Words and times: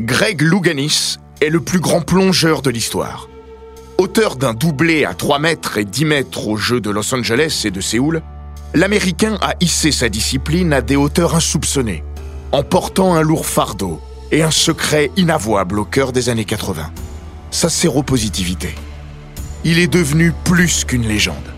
Greg 0.00 0.42
Louganis 0.42 1.16
est 1.40 1.48
le 1.48 1.58
plus 1.58 1.80
grand 1.80 2.00
plongeur 2.00 2.62
de 2.62 2.70
l'histoire. 2.70 3.28
Auteur 3.98 4.36
d'un 4.36 4.54
doublé 4.54 5.04
à 5.04 5.12
3 5.12 5.40
mètres 5.40 5.76
et 5.76 5.84
10 5.84 6.04
mètres 6.04 6.46
aux 6.46 6.56
Jeux 6.56 6.80
de 6.80 6.88
Los 6.88 7.12
Angeles 7.12 7.62
et 7.64 7.72
de 7.72 7.80
Séoul, 7.80 8.22
l'Américain 8.74 9.36
a 9.40 9.54
hissé 9.60 9.90
sa 9.90 10.08
discipline 10.08 10.72
à 10.72 10.82
des 10.82 10.94
hauteurs 10.94 11.34
insoupçonnées, 11.34 12.04
en 12.52 12.62
portant 12.62 13.16
un 13.16 13.22
lourd 13.22 13.44
fardeau 13.44 14.00
et 14.30 14.44
un 14.44 14.52
secret 14.52 15.10
inavouable 15.16 15.80
au 15.80 15.84
cœur 15.84 16.12
des 16.12 16.28
années 16.28 16.44
80. 16.44 16.92
Sa 17.50 17.68
séropositivité. 17.68 18.76
Il 19.64 19.80
est 19.80 19.92
devenu 19.92 20.32
plus 20.44 20.84
qu'une 20.84 21.08
légende. 21.08 21.57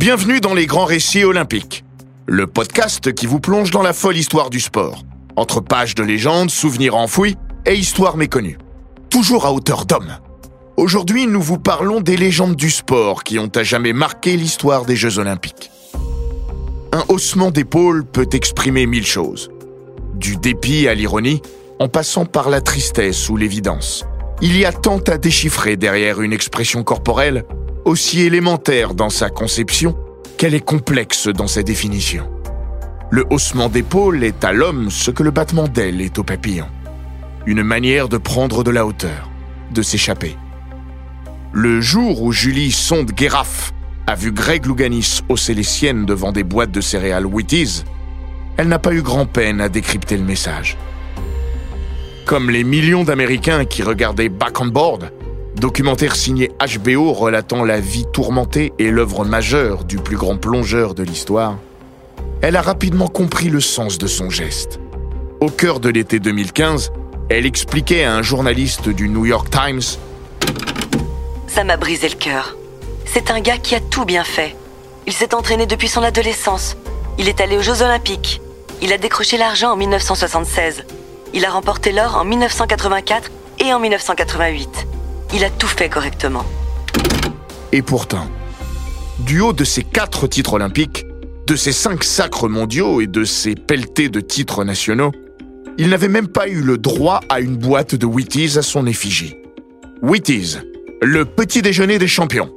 Bienvenue 0.00 0.40
dans 0.40 0.54
les 0.54 0.64
grands 0.64 0.86
récits 0.86 1.24
olympiques, 1.24 1.84
le 2.26 2.46
podcast 2.46 3.12
qui 3.12 3.26
vous 3.26 3.38
plonge 3.38 3.70
dans 3.70 3.82
la 3.82 3.92
folle 3.92 4.16
histoire 4.16 4.48
du 4.48 4.58
sport, 4.58 5.04
entre 5.36 5.60
pages 5.60 5.94
de 5.94 6.02
légendes, 6.02 6.48
souvenirs 6.48 6.96
enfouis 6.96 7.36
et 7.66 7.74
histoires 7.74 8.16
méconnues, 8.16 8.56
toujours 9.10 9.44
à 9.44 9.52
hauteur 9.52 9.84
d'homme. 9.84 10.16
Aujourd'hui, 10.78 11.26
nous 11.26 11.42
vous 11.42 11.58
parlons 11.58 12.00
des 12.00 12.16
légendes 12.16 12.56
du 12.56 12.70
sport 12.70 13.24
qui 13.24 13.38
ont 13.38 13.50
à 13.54 13.62
jamais 13.62 13.92
marqué 13.92 14.38
l'histoire 14.38 14.86
des 14.86 14.96
Jeux 14.96 15.18
olympiques. 15.18 15.70
Un 16.92 17.04
haussement 17.10 17.50
d'épaule 17.50 18.06
peut 18.06 18.28
exprimer 18.32 18.86
mille 18.86 19.06
choses, 19.06 19.50
du 20.14 20.38
dépit 20.38 20.88
à 20.88 20.94
l'ironie, 20.94 21.42
en 21.78 21.88
passant 21.88 22.24
par 22.24 22.48
la 22.48 22.62
tristesse 22.62 23.28
ou 23.28 23.36
l'évidence. 23.36 24.06
Il 24.40 24.56
y 24.56 24.64
a 24.64 24.72
tant 24.72 25.00
à 25.08 25.18
déchiffrer 25.18 25.76
derrière 25.76 26.22
une 26.22 26.32
expression 26.32 26.84
corporelle 26.84 27.44
aussi 27.84 28.22
élémentaire 28.22 28.94
dans 28.94 29.10
sa 29.10 29.30
conception 29.30 29.96
qu'elle 30.38 30.54
est 30.54 30.64
complexe 30.64 31.28
dans 31.28 31.46
sa 31.46 31.62
définition. 31.62 32.28
Le 33.10 33.24
haussement 33.30 33.68
d'épaule 33.68 34.22
est 34.24 34.44
à 34.44 34.52
l'homme 34.52 34.90
ce 34.90 35.10
que 35.10 35.22
le 35.22 35.30
battement 35.30 35.68
d'aile 35.68 36.00
est 36.00 36.18
au 36.18 36.24
papillon. 36.24 36.66
Une 37.46 37.62
manière 37.62 38.08
de 38.08 38.18
prendre 38.18 38.62
de 38.62 38.70
la 38.70 38.86
hauteur, 38.86 39.30
de 39.72 39.82
s'échapper. 39.82 40.36
Le 41.52 41.80
jour 41.80 42.22
où 42.22 42.32
Julie 42.32 42.70
Sonde-Guéraf 42.70 43.72
a 44.06 44.14
vu 44.14 44.32
Greg 44.32 44.66
Louganis 44.66 45.20
hausser 45.28 45.54
les 45.54 45.62
siennes 45.62 46.06
devant 46.06 46.32
des 46.32 46.44
boîtes 46.44 46.70
de 46.70 46.80
céréales 46.80 47.26
Wheaties, 47.26 47.84
elle 48.56 48.68
n'a 48.68 48.78
pas 48.78 48.92
eu 48.92 49.02
grand-peine 49.02 49.60
à 49.60 49.68
décrypter 49.68 50.16
le 50.16 50.24
message. 50.24 50.76
Comme 52.26 52.50
les 52.50 52.62
millions 52.62 53.04
d'Américains 53.04 53.64
qui 53.64 53.82
regardaient 53.82 54.28
Back 54.28 54.60
on 54.60 54.66
Board, 54.66 55.10
documentaire 55.60 56.16
signé 56.16 56.50
HBO 56.58 57.12
relatant 57.12 57.64
la 57.64 57.78
vie 57.78 58.06
tourmentée 58.12 58.72
et 58.78 58.90
l'œuvre 58.90 59.26
majeure 59.26 59.84
du 59.84 59.98
plus 59.98 60.16
grand 60.16 60.38
plongeur 60.38 60.94
de 60.94 61.02
l'histoire, 61.02 61.58
elle 62.40 62.56
a 62.56 62.62
rapidement 62.62 63.08
compris 63.08 63.50
le 63.50 63.60
sens 63.60 63.98
de 63.98 64.06
son 64.06 64.30
geste. 64.30 64.80
Au 65.40 65.50
cœur 65.50 65.78
de 65.78 65.90
l'été 65.90 66.18
2015, 66.18 66.92
elle 67.28 67.44
expliquait 67.44 68.04
à 68.04 68.14
un 68.14 68.22
journaliste 68.22 68.88
du 68.88 69.08
New 69.08 69.26
York 69.26 69.48
Times 69.50 69.98
Ça 71.46 71.62
m'a 71.62 71.76
brisé 71.76 72.08
le 72.08 72.16
cœur. 72.16 72.56
C'est 73.04 73.30
un 73.30 73.40
gars 73.40 73.58
qui 73.58 73.74
a 73.74 73.80
tout 73.80 74.06
bien 74.06 74.24
fait. 74.24 74.56
Il 75.06 75.12
s'est 75.12 75.34
entraîné 75.34 75.66
depuis 75.66 75.88
son 75.88 76.02
adolescence. 76.02 76.76
Il 77.18 77.28
est 77.28 77.40
allé 77.40 77.58
aux 77.58 77.62
Jeux 77.62 77.82
Olympiques. 77.82 78.40
Il 78.80 78.94
a 78.94 78.98
décroché 78.98 79.36
l'argent 79.36 79.72
en 79.72 79.76
1976. 79.76 80.84
Il 81.34 81.44
a 81.44 81.50
remporté 81.50 81.92
l'or 81.92 82.16
en 82.16 82.24
1984 82.24 83.30
et 83.58 83.74
en 83.74 83.78
1988. 83.78 84.86
Il 85.32 85.44
a 85.44 85.50
tout 85.50 85.68
fait 85.68 85.88
correctement. 85.88 86.44
Et 87.70 87.82
pourtant, 87.82 88.26
du 89.20 89.40
haut 89.40 89.52
de 89.52 89.62
ses 89.62 89.84
quatre 89.84 90.26
titres 90.26 90.54
olympiques, 90.54 91.06
de 91.46 91.54
ses 91.54 91.70
cinq 91.72 92.02
sacres 92.02 92.48
mondiaux 92.48 93.00
et 93.00 93.06
de 93.06 93.22
ses 93.22 93.54
pelletés 93.54 94.08
de 94.08 94.20
titres 94.20 94.64
nationaux, 94.64 95.12
il 95.78 95.88
n'avait 95.90 96.08
même 96.08 96.26
pas 96.26 96.48
eu 96.48 96.62
le 96.62 96.78
droit 96.78 97.20
à 97.28 97.40
une 97.40 97.56
boîte 97.56 97.94
de 97.94 98.06
Wheaties 98.06 98.58
à 98.58 98.62
son 98.62 98.86
effigie. 98.86 99.36
Wheaties, 100.02 100.58
le 101.00 101.24
petit 101.24 101.62
déjeuner 101.62 101.98
des 101.98 102.08
champions. 102.08 102.52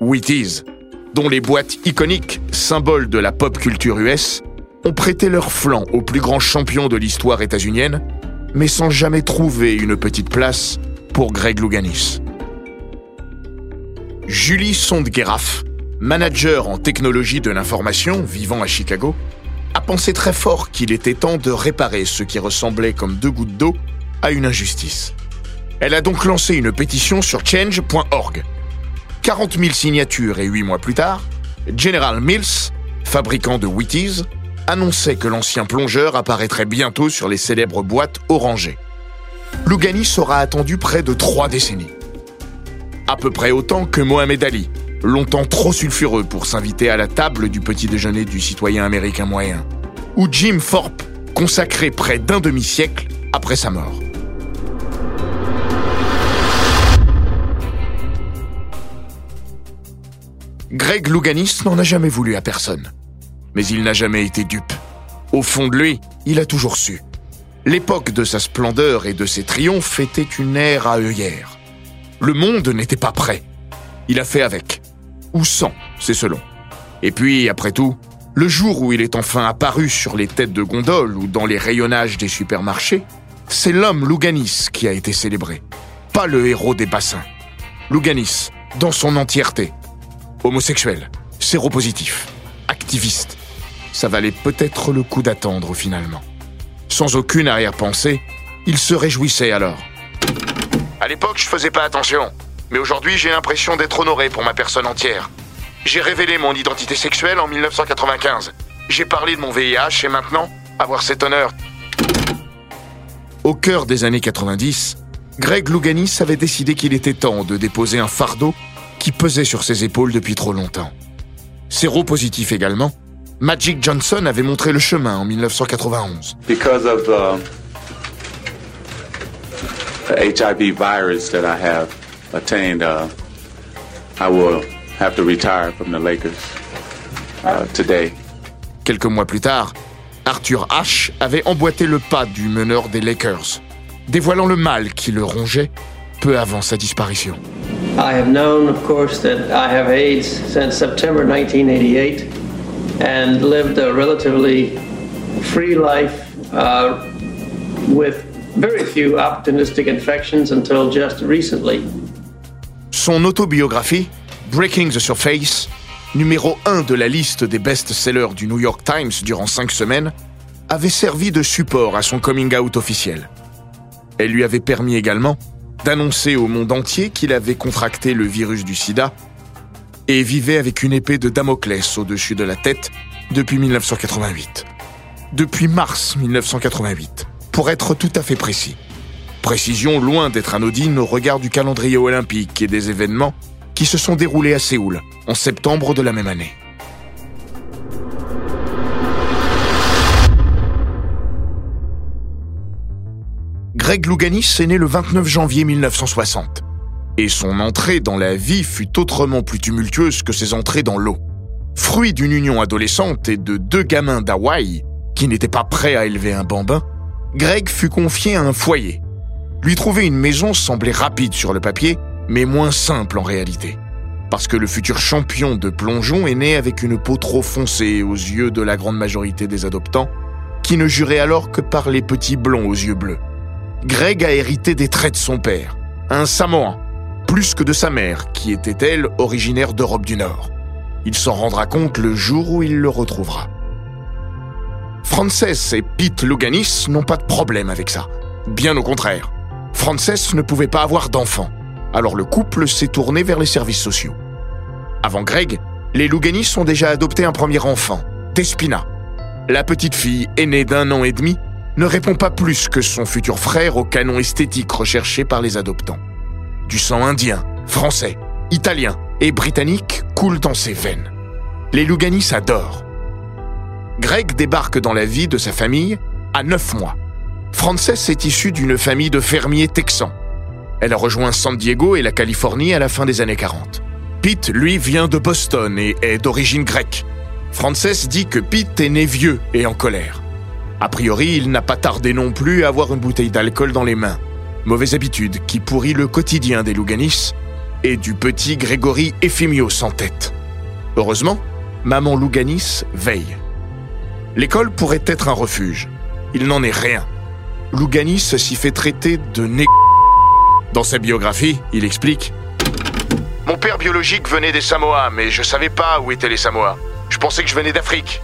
Wheaties, 0.00 0.64
dont 1.14 1.30
les 1.30 1.40
boîtes 1.40 1.78
iconiques, 1.86 2.42
symboles 2.52 3.08
de 3.08 3.18
la 3.18 3.32
pop 3.32 3.56
culture 3.56 3.98
US, 3.98 4.42
ont 4.84 4.92
prêté 4.92 5.30
leur 5.30 5.50
flanc 5.50 5.84
aux 5.94 6.02
plus 6.02 6.20
grands 6.20 6.40
champions 6.40 6.88
de 6.88 6.96
l'histoire 6.96 7.40
états-unienne, 7.40 8.02
mais 8.54 8.68
sans 8.68 8.90
jamais 8.90 9.22
trouver 9.22 9.74
une 9.74 9.96
petite 9.96 10.28
place 10.28 10.78
pour 11.16 11.32
Greg 11.32 11.60
Louganis. 11.60 12.20
Julie 14.26 14.74
Sonde-Guéraf, 14.74 15.64
manager 15.98 16.68
en 16.68 16.76
technologie 16.76 17.40
de 17.40 17.50
l'information 17.50 18.22
vivant 18.22 18.60
à 18.60 18.66
Chicago, 18.66 19.14
a 19.72 19.80
pensé 19.80 20.12
très 20.12 20.34
fort 20.34 20.70
qu'il 20.70 20.92
était 20.92 21.14
temps 21.14 21.38
de 21.38 21.50
réparer 21.50 22.04
ce 22.04 22.22
qui 22.22 22.38
ressemblait 22.38 22.92
comme 22.92 23.14
deux 23.14 23.30
gouttes 23.30 23.56
d'eau 23.56 23.74
à 24.20 24.30
une 24.30 24.44
injustice. 24.44 25.14
Elle 25.80 25.94
a 25.94 26.02
donc 26.02 26.26
lancé 26.26 26.54
une 26.54 26.70
pétition 26.70 27.22
sur 27.22 27.46
change.org. 27.46 28.44
40 29.22 29.58
000 29.58 29.72
signatures 29.72 30.38
et 30.38 30.44
huit 30.44 30.64
mois 30.64 30.78
plus 30.78 30.92
tard, 30.92 31.22
General 31.78 32.20
Mills, 32.20 32.72
fabricant 33.04 33.56
de 33.56 33.66
Wheaties, 33.66 34.24
annonçait 34.66 35.16
que 35.16 35.28
l'ancien 35.28 35.64
plongeur 35.64 36.14
apparaîtrait 36.14 36.66
bientôt 36.66 37.08
sur 37.08 37.30
les 37.30 37.38
célèbres 37.38 37.82
boîtes 37.82 38.18
orangées. 38.28 38.76
Louganis 39.66 40.14
aura 40.18 40.38
attendu 40.38 40.78
près 40.78 41.02
de 41.02 41.12
trois 41.12 41.48
décennies. 41.48 41.90
À 43.06 43.16
peu 43.16 43.30
près 43.30 43.50
autant 43.50 43.84
que 43.84 44.00
Mohamed 44.00 44.42
Ali, 44.44 44.70
longtemps 45.02 45.44
trop 45.44 45.72
sulfureux 45.72 46.24
pour 46.24 46.46
s'inviter 46.46 46.90
à 46.90 46.96
la 46.96 47.08
table 47.08 47.48
du 47.48 47.60
petit 47.60 47.86
déjeuner 47.86 48.24
du 48.24 48.40
citoyen 48.40 48.84
américain 48.84 49.26
moyen, 49.26 49.64
ou 50.16 50.28
Jim 50.30 50.58
Thorpe, 50.58 51.02
consacré 51.34 51.90
près 51.90 52.18
d'un 52.18 52.40
demi-siècle 52.40 53.08
après 53.32 53.56
sa 53.56 53.70
mort. 53.70 54.00
Greg 60.72 61.06
Louganis 61.08 61.60
n'en 61.64 61.78
a 61.78 61.82
jamais 61.84 62.08
voulu 62.08 62.36
à 62.36 62.42
personne. 62.42 62.92
Mais 63.54 63.64
il 63.66 63.82
n'a 63.82 63.92
jamais 63.92 64.26
été 64.26 64.44
dupe. 64.44 64.72
Au 65.32 65.42
fond 65.42 65.68
de 65.68 65.76
lui, 65.76 66.00
il 66.26 66.40
a 66.40 66.44
toujours 66.44 66.76
su. 66.76 67.00
L'époque 67.68 68.12
de 68.12 68.22
sa 68.22 68.38
splendeur 68.38 69.06
et 69.06 69.12
de 69.12 69.26
ses 69.26 69.42
triomphes 69.42 69.98
était 69.98 70.22
une 70.22 70.56
ère 70.56 70.86
à 70.86 70.98
œillères. 70.98 71.58
Le 72.20 72.32
monde 72.32 72.68
n'était 72.68 72.94
pas 72.94 73.10
prêt. 73.10 73.42
Il 74.06 74.20
a 74.20 74.24
fait 74.24 74.42
avec. 74.42 74.80
Ou 75.32 75.44
sans, 75.44 75.72
c'est 75.98 76.14
selon. 76.14 76.38
Et 77.02 77.10
puis, 77.10 77.48
après 77.48 77.72
tout, 77.72 77.96
le 78.34 78.46
jour 78.46 78.82
où 78.82 78.92
il 78.92 79.00
est 79.00 79.16
enfin 79.16 79.48
apparu 79.48 79.88
sur 79.88 80.16
les 80.16 80.28
têtes 80.28 80.52
de 80.52 80.62
gondole 80.62 81.16
ou 81.16 81.26
dans 81.26 81.44
les 81.44 81.58
rayonnages 81.58 82.18
des 82.18 82.28
supermarchés, 82.28 83.02
c'est 83.48 83.72
l'homme 83.72 84.06
Louganis 84.06 84.68
qui 84.72 84.86
a 84.86 84.92
été 84.92 85.12
célébré, 85.12 85.60
pas 86.12 86.28
le 86.28 86.46
héros 86.46 86.76
des 86.76 86.86
bassins. 86.86 87.24
Louganis, 87.90 88.50
dans 88.78 88.92
son 88.92 89.16
entièreté. 89.16 89.72
Homosexuel, 90.44 91.10
séropositif, 91.40 92.28
activiste. 92.68 93.36
Ça 93.92 94.06
valait 94.06 94.30
peut-être 94.30 94.92
le 94.92 95.02
coup 95.02 95.22
d'attendre 95.22 95.74
finalement. 95.74 96.22
Sans 96.88 97.16
aucune 97.16 97.48
arrière-pensée, 97.48 98.20
il 98.66 98.78
se 98.78 98.94
réjouissait 98.94 99.52
alors. 99.52 99.78
À 101.00 101.08
l'époque, 101.08 101.38
je 101.38 101.46
faisais 101.46 101.70
pas 101.70 101.82
attention, 101.82 102.32
mais 102.70 102.78
aujourd'hui, 102.78 103.16
j'ai 103.16 103.30
l'impression 103.30 103.76
d'être 103.76 104.00
honoré 104.00 104.28
pour 104.28 104.42
ma 104.42 104.54
personne 104.54 104.86
entière. 104.86 105.30
J'ai 105.84 106.00
révélé 106.00 106.38
mon 106.38 106.52
identité 106.54 106.96
sexuelle 106.96 107.38
en 107.38 107.46
1995. 107.46 108.52
J'ai 108.88 109.04
parlé 109.04 109.36
de 109.36 109.40
mon 109.40 109.50
VIH 109.50 110.04
et 110.04 110.08
maintenant, 110.08 110.50
avoir 110.78 111.02
cet 111.02 111.22
honneur. 111.22 111.52
Au 113.44 113.54
cœur 113.54 113.86
des 113.86 114.04
années 114.04 114.20
90, 114.20 114.96
Greg 115.38 115.68
Louganis 115.68 116.18
avait 116.20 116.36
décidé 116.36 116.74
qu'il 116.74 116.92
était 116.92 117.14
temps 117.14 117.44
de 117.44 117.56
déposer 117.56 117.98
un 117.98 118.08
fardeau 118.08 118.54
qui 118.98 119.12
pesait 119.12 119.44
sur 119.44 119.62
ses 119.62 119.84
épaules 119.84 120.12
depuis 120.12 120.34
trop 120.34 120.52
longtemps. 120.52 120.90
Séropositif 121.68 122.52
également, 122.52 122.92
Magic 123.40 123.82
Johnson 123.82 124.24
avait 124.24 124.42
montré 124.42 124.72
le 124.72 124.78
chemin 124.78 125.18
en 125.18 125.26
1991. 125.26 126.36
Because 126.48 126.86
of 126.86 127.04
the, 127.04 127.38
the 130.08 130.16
HIV 130.18 130.74
virus 130.74 131.28
that 131.32 131.44
I 131.44 131.54
have 131.60 131.88
attained, 132.32 132.82
uh, 132.82 133.08
I 134.18 134.28
will 134.28 134.62
have 134.98 135.14
to 135.16 135.22
retire 135.22 135.70
from 135.72 135.92
the 135.92 135.98
Lakers 135.98 136.32
uh, 137.44 137.66
today. 137.74 138.10
Quelques 138.84 139.04
mois 139.04 139.26
plus 139.26 139.40
tard, 139.40 139.74
Arthur 140.24 140.66
Ashe 140.70 141.12
avait 141.20 141.46
emboîté 141.46 141.86
le 141.86 141.98
pas 141.98 142.24
du 142.24 142.48
meneur 142.48 142.88
des 142.88 143.02
Lakers, 143.02 143.60
dévoilant 144.08 144.46
le 144.46 144.56
mal 144.56 144.94
qui 144.94 145.12
le 145.12 145.22
rongeait 145.22 145.70
peu 146.22 146.38
avant 146.38 146.62
sa 146.62 146.78
disparition. 146.78 147.36
I 147.98 148.14
have 148.14 148.28
known, 148.28 148.68
of 148.68 148.82
course, 148.86 149.20
that 149.20 149.50
I 149.50 149.68
have 149.68 149.90
AIDS 149.90 150.26
since 150.26 150.78
September 150.78 151.26
1988 151.26 152.45
and 153.00 153.42
lived 153.42 153.78
a 153.78 153.92
relatively 153.92 154.76
free 155.42 155.74
life 155.74 156.26
uh, 156.52 156.98
with 157.88 158.24
very 158.56 158.84
few 158.84 159.16
opportunistic 159.16 159.86
infections 159.86 160.50
until 160.50 160.90
just 160.90 161.20
recently. 161.22 161.82
Son 162.90 163.24
autobiographie, 163.24 164.08
Breaking 164.50 164.90
the 164.90 164.98
Surface, 164.98 165.68
numéro 166.14 166.58
1 166.64 166.82
de 166.82 166.94
la 166.94 167.08
liste 167.08 167.44
des 167.44 167.58
best-sellers 167.58 168.34
du 168.34 168.46
New 168.46 168.58
York 168.58 168.82
Times 168.84 169.12
durant 169.22 169.46
cinq 169.46 169.70
semaines, 169.70 170.12
avait 170.68 170.88
servi 170.88 171.30
de 171.30 171.42
support 171.42 171.96
à 171.96 172.02
son 172.02 172.18
coming 172.18 172.54
out 172.56 172.76
officiel. 172.76 173.28
Elle 174.18 174.30
lui 174.30 174.42
avait 174.42 174.60
permis 174.60 174.96
également 174.96 175.38
d'annoncer 175.84 176.36
au 176.36 176.48
monde 176.48 176.72
entier 176.72 177.10
qu'il 177.10 177.32
avait 177.32 177.54
contracté 177.54 178.14
le 178.14 178.24
virus 178.24 178.64
du 178.64 178.74
sida 178.74 179.12
et 180.08 180.22
vivait 180.22 180.58
avec 180.58 180.82
une 180.82 180.92
épée 180.92 181.18
de 181.18 181.28
Damoclès 181.28 181.98
au-dessus 181.98 182.34
de 182.34 182.44
la 182.44 182.56
tête 182.56 182.90
depuis 183.32 183.58
1988. 183.58 184.64
Depuis 185.32 185.68
mars 185.68 186.16
1988, 186.16 187.26
pour 187.52 187.70
être 187.70 187.94
tout 187.94 188.12
à 188.14 188.22
fait 188.22 188.36
précis. 188.36 188.76
Précision 189.42 190.00
loin 190.00 190.30
d'être 190.30 190.54
anodine 190.54 190.98
au 190.98 191.06
regard 191.06 191.40
du 191.40 191.50
calendrier 191.50 191.96
olympique 191.96 192.62
et 192.62 192.66
des 192.66 192.90
événements 192.90 193.34
qui 193.74 193.86
se 193.86 193.98
sont 193.98 194.16
déroulés 194.16 194.54
à 194.54 194.58
Séoul 194.58 195.00
en 195.26 195.34
septembre 195.34 195.94
de 195.94 196.02
la 196.02 196.12
même 196.12 196.26
année. 196.26 196.52
Greg 203.74 204.06
Louganis 204.06 204.56
est 204.58 204.66
né 204.66 204.78
le 204.78 204.86
29 204.86 205.26
janvier 205.26 205.64
1960. 205.64 206.65
Et 207.18 207.28
son 207.28 207.60
entrée 207.60 208.00
dans 208.00 208.18
la 208.18 208.36
vie 208.36 208.62
fut 208.62 208.98
autrement 208.98 209.42
plus 209.42 209.58
tumultueuse 209.58 210.22
que 210.22 210.32
ses 210.32 210.52
entrées 210.52 210.82
dans 210.82 210.98
l'eau. 210.98 211.16
Fruit 211.74 212.12
d'une 212.12 212.32
union 212.32 212.60
adolescente 212.60 213.28
et 213.28 213.36
de 213.36 213.56
deux 213.56 213.82
gamins 213.82 214.20
d'Hawaï, 214.20 214.82
qui 215.14 215.28
n'étaient 215.28 215.48
pas 215.48 215.64
prêts 215.64 215.96
à 215.96 216.04
élever 216.04 216.34
un 216.34 216.44
bambin, 216.44 216.82
Greg 217.34 217.68
fut 217.68 217.88
confié 217.88 218.36
à 218.36 218.42
un 218.42 218.52
foyer. 218.52 219.00
Lui 219.62 219.74
trouver 219.74 220.06
une 220.06 220.16
maison 220.16 220.52
semblait 220.52 220.92
rapide 220.92 221.32
sur 221.32 221.52
le 221.52 221.60
papier, 221.60 221.98
mais 222.28 222.44
moins 222.44 222.70
simple 222.70 223.18
en 223.18 223.22
réalité. 223.22 223.78
Parce 224.30 224.46
que 224.46 224.56
le 224.56 224.66
futur 224.66 224.98
champion 224.98 225.56
de 225.56 225.70
plongeon 225.70 226.26
est 226.26 226.34
né 226.34 226.56
avec 226.56 226.82
une 226.82 226.98
peau 226.98 227.16
trop 227.16 227.42
foncée 227.42 228.02
aux 228.02 228.14
yeux 228.14 228.50
de 228.50 228.62
la 228.62 228.76
grande 228.76 228.96
majorité 228.96 229.46
des 229.46 229.64
adoptants, 229.64 230.10
qui 230.62 230.76
ne 230.76 230.86
juraient 230.86 231.18
alors 231.18 231.50
que 231.50 231.60
par 231.60 231.88
les 231.90 232.02
petits 232.02 232.36
blonds 232.36 232.68
aux 232.68 232.74
yeux 232.74 232.94
bleus. 232.94 233.18
Greg 233.84 234.24
a 234.24 234.32
hérité 234.32 234.74
des 234.74 234.88
traits 234.88 235.14
de 235.14 235.18
son 235.18 235.38
père, 235.38 235.76
un 236.10 236.26
Samoan, 236.26 236.76
plus 237.26 237.54
que 237.54 237.62
de 237.62 237.72
sa 237.72 237.90
mère, 237.90 238.32
qui 238.32 238.52
était 238.52 238.92
elle 238.92 239.08
originaire 239.18 239.74
d'Europe 239.74 240.06
du 240.06 240.16
Nord. 240.16 240.50
Il 241.04 241.14
s'en 241.14 241.34
rendra 241.34 241.66
compte 241.66 241.98
le 241.98 242.14
jour 242.14 242.50
où 242.50 242.62
il 242.62 242.76
le 242.78 242.88
retrouvera. 242.88 243.48
Frances 245.02 245.72
et 245.72 245.82
Pete 245.82 246.22
Louganis 246.22 246.86
n'ont 246.88 247.02
pas 247.02 247.16
de 247.16 247.24
problème 247.24 247.70
avec 247.70 247.90
ça. 247.90 248.06
Bien 248.48 248.76
au 248.76 248.82
contraire. 248.82 249.30
Frances 249.72 250.34
ne 250.34 250.42
pouvait 250.42 250.66
pas 250.66 250.82
avoir 250.82 251.10
d'enfant. 251.10 251.50
Alors 251.94 252.16
le 252.16 252.24
couple 252.24 252.66
s'est 252.66 252.88
tourné 252.88 253.22
vers 253.22 253.38
les 253.38 253.46
services 253.46 253.80
sociaux. 253.80 254.14
Avant 255.02 255.22
Greg, 255.22 255.60
les 255.94 256.08
Louganis 256.08 256.54
ont 256.56 256.64
déjà 256.64 256.90
adopté 256.90 257.24
un 257.24 257.32
premier 257.32 257.60
enfant, 257.60 258.00
Despina. 258.34 258.84
La 259.48 259.62
petite 259.62 259.94
fille, 259.94 260.26
aînée 260.36 260.64
d'un 260.64 260.90
an 260.90 261.04
et 261.04 261.12
demi, 261.12 261.38
ne 261.76 261.84
répond 261.84 262.14
pas 262.14 262.30
plus 262.30 262.68
que 262.68 262.80
son 262.80 263.04
futur 263.04 263.38
frère 263.38 263.76
au 263.76 263.84
canon 263.84 264.18
esthétique 264.18 264.72
recherché 264.72 265.24
par 265.24 265.40
les 265.40 265.56
adoptants. 265.56 265.98
Du 266.68 266.78
sang 266.78 267.04
indien, 267.04 267.44
français, 267.66 268.18
italien 268.50 268.96
et 269.20 269.30
britannique 269.30 270.02
coule 270.16 270.40
dans 270.40 270.54
ses 270.54 270.72
veines. 270.72 271.12
Les 271.72 271.84
Louganis 271.84 272.30
adorent. 272.32 272.84
Greg 274.00 274.34
débarque 274.34 274.80
dans 274.80 274.92
la 274.92 275.04
vie 275.04 275.28
de 275.28 275.38
sa 275.38 275.52
famille 275.52 275.96
à 276.34 276.42
9 276.42 276.74
mois. 276.74 276.96
Frances 277.52 277.88
est 277.88 278.24
issue 278.24 278.50
d'une 278.50 278.76
famille 278.76 279.10
de 279.10 279.20
fermiers 279.20 279.68
texans. 279.68 280.12
Elle 280.80 280.92
a 280.92 280.96
rejoint 280.96 281.30
San 281.30 281.56
Diego 281.56 281.94
et 281.94 282.02
la 282.02 282.12
Californie 282.12 282.74
à 282.74 282.80
la 282.80 282.88
fin 282.88 283.06
des 283.06 283.20
années 283.20 283.36
40. 283.36 283.82
Pete, 284.20 284.48
lui, 284.48 284.76
vient 284.76 285.06
de 285.06 285.18
Boston 285.18 285.78
et 285.78 285.94
est 286.02 286.18
d'origine 286.18 286.64
grecque. 286.64 287.04
Frances 287.52 288.08
dit 288.08 288.26
que 288.26 288.40
Pete 288.40 288.80
est 288.80 288.88
né 288.88 289.06
vieux 289.06 289.40
et 289.54 289.66
en 289.66 289.74
colère. 289.74 290.20
A 290.80 290.88
priori, 290.88 291.36
il 291.36 291.50
n'a 291.50 291.62
pas 291.62 291.76
tardé 291.76 292.12
non 292.12 292.32
plus 292.32 292.64
à 292.64 292.68
avoir 292.68 292.92
une 292.92 293.00
bouteille 293.00 293.30
d'alcool 293.30 293.72
dans 293.72 293.84
les 293.84 293.94
mains. 293.94 294.18
Mauvaise 294.66 294.94
habitude 294.94 295.46
qui 295.46 295.60
pourrit 295.60 295.92
le 295.92 296.08
quotidien 296.08 296.64
des 296.64 296.74
Louganis 296.74 297.34
et 297.84 297.96
du 297.96 298.14
petit 298.14 298.56
Grégory 298.56 299.14
Ephimios 299.22 299.84
en 299.84 299.92
tête. 299.92 300.34
Heureusement, 300.96 301.38
maman 301.84 302.16
Louganis 302.16 302.82
veille. 302.92 303.36
L'école 304.34 304.72
pourrait 304.72 305.04
être 305.06 305.28
un 305.28 305.32
refuge. 305.32 305.88
Il 306.34 306.48
n'en 306.48 306.64
est 306.64 306.76
rien. 306.76 307.06
Louganis 307.70 308.18
s'y 308.18 308.56
fait 308.56 308.72
traiter 308.72 309.20
de 309.34 309.46
né. 309.46 309.66
Dans 310.72 310.82
sa 310.82 310.98
biographie, 310.98 311.60
il 311.72 311.84
explique 311.84 312.32
Mon 313.46 313.58
père 313.58 313.78
biologique 313.78 314.28
venait 314.28 314.50
des 314.50 314.60
Samoa, 314.60 315.10
mais 315.10 315.30
je 315.30 315.44
savais 315.44 315.70
pas 315.70 316.00
où 316.00 316.10
étaient 316.10 316.28
les 316.28 316.36
Samoa. 316.36 316.76
Je 317.08 317.18
pensais 317.18 317.44
que 317.44 317.48
je 317.48 317.54
venais 317.54 317.72
d'Afrique. 317.72 318.20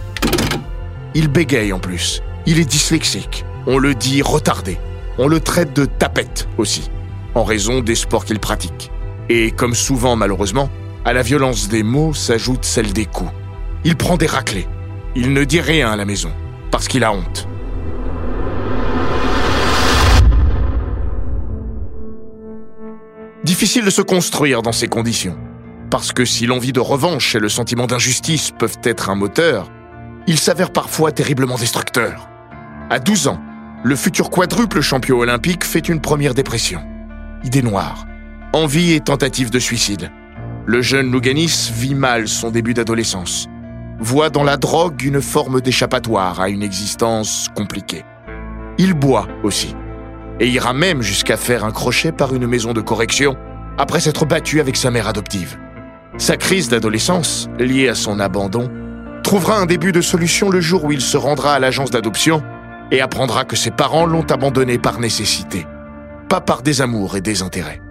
Il 1.13 1.29
bégaye 1.29 1.71
en 1.71 1.79
plus. 1.79 2.21
Il 2.45 2.59
est 2.59 2.65
dyslexique. 2.65 3.45
On 3.65 3.77
le 3.77 3.95
dit 3.95 4.21
retardé. 4.21 4.77
On 5.19 5.27
le 5.27 5.39
traite 5.39 5.75
de 5.75 5.85
tapette 5.85 6.47
aussi, 6.57 6.89
en 7.35 7.43
raison 7.43 7.81
des 7.81 7.93
sports 7.93 8.25
qu'il 8.25 8.39
pratique. 8.39 8.91
Et 9.29 9.51
comme 9.51 9.75
souvent 9.75 10.15
malheureusement, 10.15 10.69
à 11.05 11.13
la 11.13 11.21
violence 11.21 11.69
des 11.69 11.83
mots 11.83 12.13
s'ajoute 12.13 12.65
celle 12.65 12.93
des 12.93 13.05
coups. 13.05 13.31
Il 13.83 13.95
prend 13.95 14.17
des 14.17 14.25
raclés. 14.25 14.67
Il 15.15 15.33
ne 15.33 15.43
dit 15.43 15.61
rien 15.61 15.91
à 15.91 15.95
la 15.95 16.05
maison, 16.05 16.31
parce 16.71 16.87
qu'il 16.87 17.03
a 17.03 17.13
honte. 17.13 17.47
Difficile 23.43 23.85
de 23.85 23.91
se 23.91 24.01
construire 24.01 24.63
dans 24.63 24.71
ces 24.71 24.87
conditions. 24.87 25.37
Parce 25.91 26.11
que 26.11 26.25
si 26.25 26.47
l'envie 26.47 26.73
de 26.73 26.79
revanche 26.79 27.35
et 27.35 27.39
le 27.39 27.49
sentiment 27.49 27.85
d'injustice 27.85 28.49
peuvent 28.57 28.79
être 28.83 29.11
un 29.11 29.15
moteur, 29.15 29.69
ils 30.25 30.39
s'avèrent 30.39 30.73
parfois 30.73 31.11
terriblement 31.11 31.57
destructeurs. 31.57 32.29
À 32.89 32.99
12 32.99 33.27
ans, 33.27 33.39
le 33.83 33.97
futur 33.97 34.29
quadruple 34.29 34.79
champion 34.79 35.19
olympique 35.19 35.65
fait 35.65 35.89
une 35.89 35.99
première 35.99 36.33
dépression. 36.33 36.81
Idée 37.43 37.61
noire. 37.61 38.05
Envie 38.53 38.93
et 38.93 39.01
tentative 39.01 39.49
de 39.49 39.59
suicide. 39.59 40.09
Le 40.65 40.81
jeune 40.81 41.11
Louganis 41.11 41.69
vit 41.75 41.93
mal 41.93 42.29
son 42.29 42.49
début 42.49 42.73
d'adolescence. 42.73 43.49
Voit 43.99 44.29
dans 44.29 44.45
la 44.45 44.55
drogue 44.55 45.03
une 45.03 45.21
forme 45.21 45.59
d'échappatoire 45.59 46.39
à 46.39 46.47
une 46.47 46.63
existence 46.63 47.49
compliquée. 47.55 48.05
Il 48.77 48.93
boit 48.93 49.27
aussi. 49.43 49.75
Et 50.39 50.47
ira 50.47 50.73
même 50.73 51.01
jusqu'à 51.01 51.35
faire 51.35 51.65
un 51.65 51.71
crochet 51.71 52.13
par 52.13 52.33
une 52.33 52.47
maison 52.47 52.71
de 52.71 52.81
correction 52.81 53.35
après 53.77 53.99
s'être 53.99 54.25
battu 54.25 54.61
avec 54.61 54.77
sa 54.77 54.91
mère 54.91 55.09
adoptive. 55.09 55.57
Sa 56.17 56.37
crise 56.37 56.69
d'adolescence, 56.69 57.49
liée 57.59 57.89
à 57.89 57.95
son 57.95 58.21
abandon, 58.21 58.71
trouvera 59.23 59.57
un 59.57 59.65
début 59.65 59.91
de 59.91 60.01
solution 60.01 60.49
le 60.49 60.61
jour 60.61 60.85
où 60.85 60.93
il 60.93 61.01
se 61.01 61.17
rendra 61.17 61.55
à 61.55 61.59
l'agence 61.59 61.91
d'adoption 61.91 62.43
et 62.93 63.01
apprendra 63.01 63.43
que 63.43 63.55
ses 63.55 63.71
parents 63.71 64.05
l'ont 64.05 64.25
abandonné 64.29 64.77
par 64.77 64.99
nécessité, 64.99 65.65
pas 66.29 66.39
par 66.39 66.61
désamour 66.61 67.17
et 67.17 67.21
désintérêt. 67.21 67.81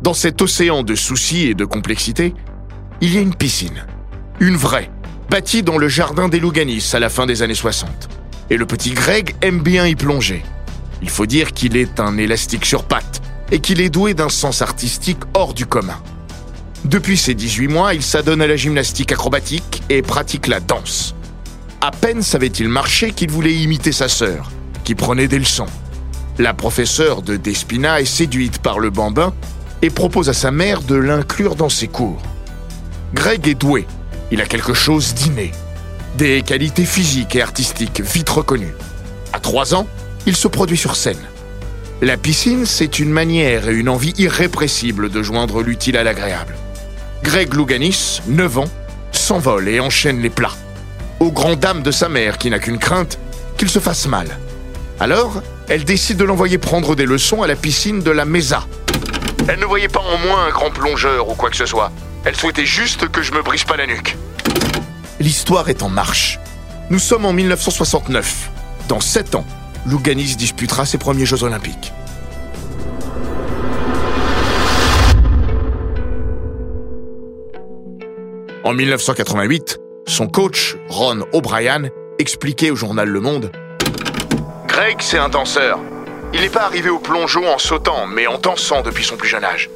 Dans 0.00 0.14
cet 0.14 0.40
océan 0.40 0.84
de 0.84 0.94
soucis 0.94 1.48
et 1.48 1.54
de 1.54 1.64
complexité, 1.64 2.34
il 3.00 3.12
y 3.12 3.18
a 3.18 3.20
une 3.20 3.34
piscine, 3.34 3.84
une 4.38 4.54
vraie, 4.54 4.90
bâtie 5.28 5.64
dans 5.64 5.76
le 5.76 5.88
jardin 5.88 6.28
des 6.28 6.38
Louganis 6.38 6.92
à 6.92 7.00
la 7.00 7.08
fin 7.08 7.26
des 7.26 7.42
années 7.42 7.54
60. 7.54 7.90
Et 8.50 8.56
le 8.56 8.66
petit 8.66 8.92
Greg 8.92 9.34
aime 9.42 9.60
bien 9.60 9.86
y 9.86 9.96
plonger. 9.96 10.44
Il 11.02 11.10
faut 11.10 11.26
dire 11.26 11.52
qu'il 11.52 11.76
est 11.76 11.98
un 11.98 12.16
élastique 12.16 12.64
sur 12.64 12.84
pattes 12.84 13.22
et 13.50 13.58
qu'il 13.58 13.80
est 13.80 13.90
doué 13.90 14.14
d'un 14.14 14.28
sens 14.28 14.62
artistique 14.62 15.20
hors 15.34 15.52
du 15.52 15.66
commun. 15.66 16.00
Depuis 16.84 17.16
ses 17.16 17.34
18 17.34 17.66
mois, 17.68 17.94
il 17.94 18.02
s'adonne 18.02 18.42
à 18.42 18.46
la 18.46 18.56
gymnastique 18.56 19.10
acrobatique 19.10 19.82
et 19.88 20.02
pratique 20.02 20.46
la 20.46 20.60
danse. 20.60 21.16
À 21.84 21.90
peine 21.90 22.22
savait-il 22.22 22.68
marcher 22.68 23.10
qu'il 23.10 23.32
voulait 23.32 23.56
imiter 23.56 23.90
sa 23.90 24.06
sœur, 24.08 24.52
qui 24.84 24.94
prenait 24.94 25.26
des 25.26 25.40
leçons. 25.40 25.66
La 26.38 26.54
professeure 26.54 27.22
de 27.22 27.36
Despina 27.36 28.00
est 28.00 28.04
séduite 28.04 28.58
par 28.58 28.78
le 28.78 28.90
bambin 28.90 29.34
et 29.82 29.90
propose 29.90 30.28
à 30.28 30.32
sa 30.32 30.52
mère 30.52 30.82
de 30.82 30.94
l'inclure 30.94 31.56
dans 31.56 31.68
ses 31.68 31.88
cours. 31.88 32.22
Greg 33.14 33.48
est 33.48 33.56
doué, 33.56 33.88
il 34.30 34.40
a 34.40 34.46
quelque 34.46 34.74
chose 34.74 35.12
d'inné, 35.14 35.50
des 36.16 36.42
qualités 36.42 36.84
physiques 36.84 37.34
et 37.34 37.42
artistiques 37.42 38.00
vite 38.00 38.28
reconnues. 38.28 38.76
À 39.32 39.40
3 39.40 39.74
ans, 39.74 39.88
il 40.24 40.36
se 40.36 40.46
produit 40.46 40.78
sur 40.78 40.94
scène. 40.94 41.18
La 42.00 42.16
piscine, 42.16 42.64
c'est 42.64 43.00
une 43.00 43.10
manière 43.10 43.68
et 43.68 43.74
une 43.74 43.88
envie 43.88 44.14
irrépressible 44.18 45.10
de 45.10 45.20
joindre 45.20 45.62
l'utile 45.62 45.96
à 45.96 46.04
l'agréable. 46.04 46.54
Greg 47.24 47.52
Louganis, 47.52 48.22
9 48.28 48.58
ans, 48.58 48.70
s'envole 49.10 49.68
et 49.68 49.80
enchaîne 49.80 50.22
les 50.22 50.30
plats. 50.30 50.54
Aux 51.22 51.30
grand 51.30 51.54
dames 51.54 51.84
de 51.84 51.92
sa 51.92 52.08
mère 52.08 52.36
qui 52.36 52.50
n'a 52.50 52.58
qu'une 52.58 52.80
crainte, 52.80 53.20
qu'il 53.56 53.70
se 53.70 53.78
fasse 53.78 54.08
mal. 54.08 54.26
Alors, 54.98 55.40
elle 55.68 55.84
décide 55.84 56.16
de 56.16 56.24
l'envoyer 56.24 56.58
prendre 56.58 56.96
des 56.96 57.06
leçons 57.06 57.42
à 57.42 57.46
la 57.46 57.54
piscine 57.54 58.02
de 58.02 58.10
la 58.10 58.24
Mesa. 58.24 58.64
Elle 59.46 59.60
ne 59.60 59.64
voyait 59.64 59.86
pas 59.86 60.00
en 60.00 60.18
moi 60.18 60.40
un 60.40 60.50
grand 60.50 60.72
plongeur 60.72 61.28
ou 61.28 61.34
quoi 61.36 61.48
que 61.48 61.54
ce 61.54 61.64
soit. 61.64 61.92
Elle 62.24 62.34
souhaitait 62.34 62.66
juste 62.66 63.08
que 63.08 63.22
je 63.22 63.30
me 63.30 63.40
brise 63.40 63.62
pas 63.62 63.76
la 63.76 63.86
nuque. 63.86 64.16
L'histoire 65.20 65.68
est 65.68 65.84
en 65.84 65.88
marche. 65.88 66.40
Nous 66.90 66.98
sommes 66.98 67.24
en 67.24 67.32
1969. 67.32 68.50
Dans 68.88 68.98
7 68.98 69.36
ans, 69.36 69.46
Louganis 69.86 70.34
disputera 70.34 70.86
ses 70.86 70.98
premiers 70.98 71.24
Jeux 71.24 71.44
Olympiques. 71.44 71.92
En 78.64 78.74
1988, 78.74 79.81
son 80.12 80.28
coach, 80.28 80.76
Ron 80.90 81.20
O'Brien, 81.32 81.84
expliquait 82.18 82.70
au 82.70 82.76
journal 82.76 83.08
Le 83.08 83.20
Monde 83.20 83.50
Greg, 84.68 84.98
c'est 85.00 85.16
un 85.16 85.30
danseur. 85.30 85.80
Il 86.34 86.42
n'est 86.42 86.50
pas 86.50 86.64
arrivé 86.64 86.90
au 86.90 86.98
plongeon 86.98 87.48
en 87.48 87.58
sautant, 87.58 88.06
mais 88.06 88.26
en 88.26 88.36
dansant 88.36 88.82
depuis 88.82 89.04
son 89.04 89.16
plus 89.16 89.28
jeune 89.28 89.44
âge. 89.44 89.70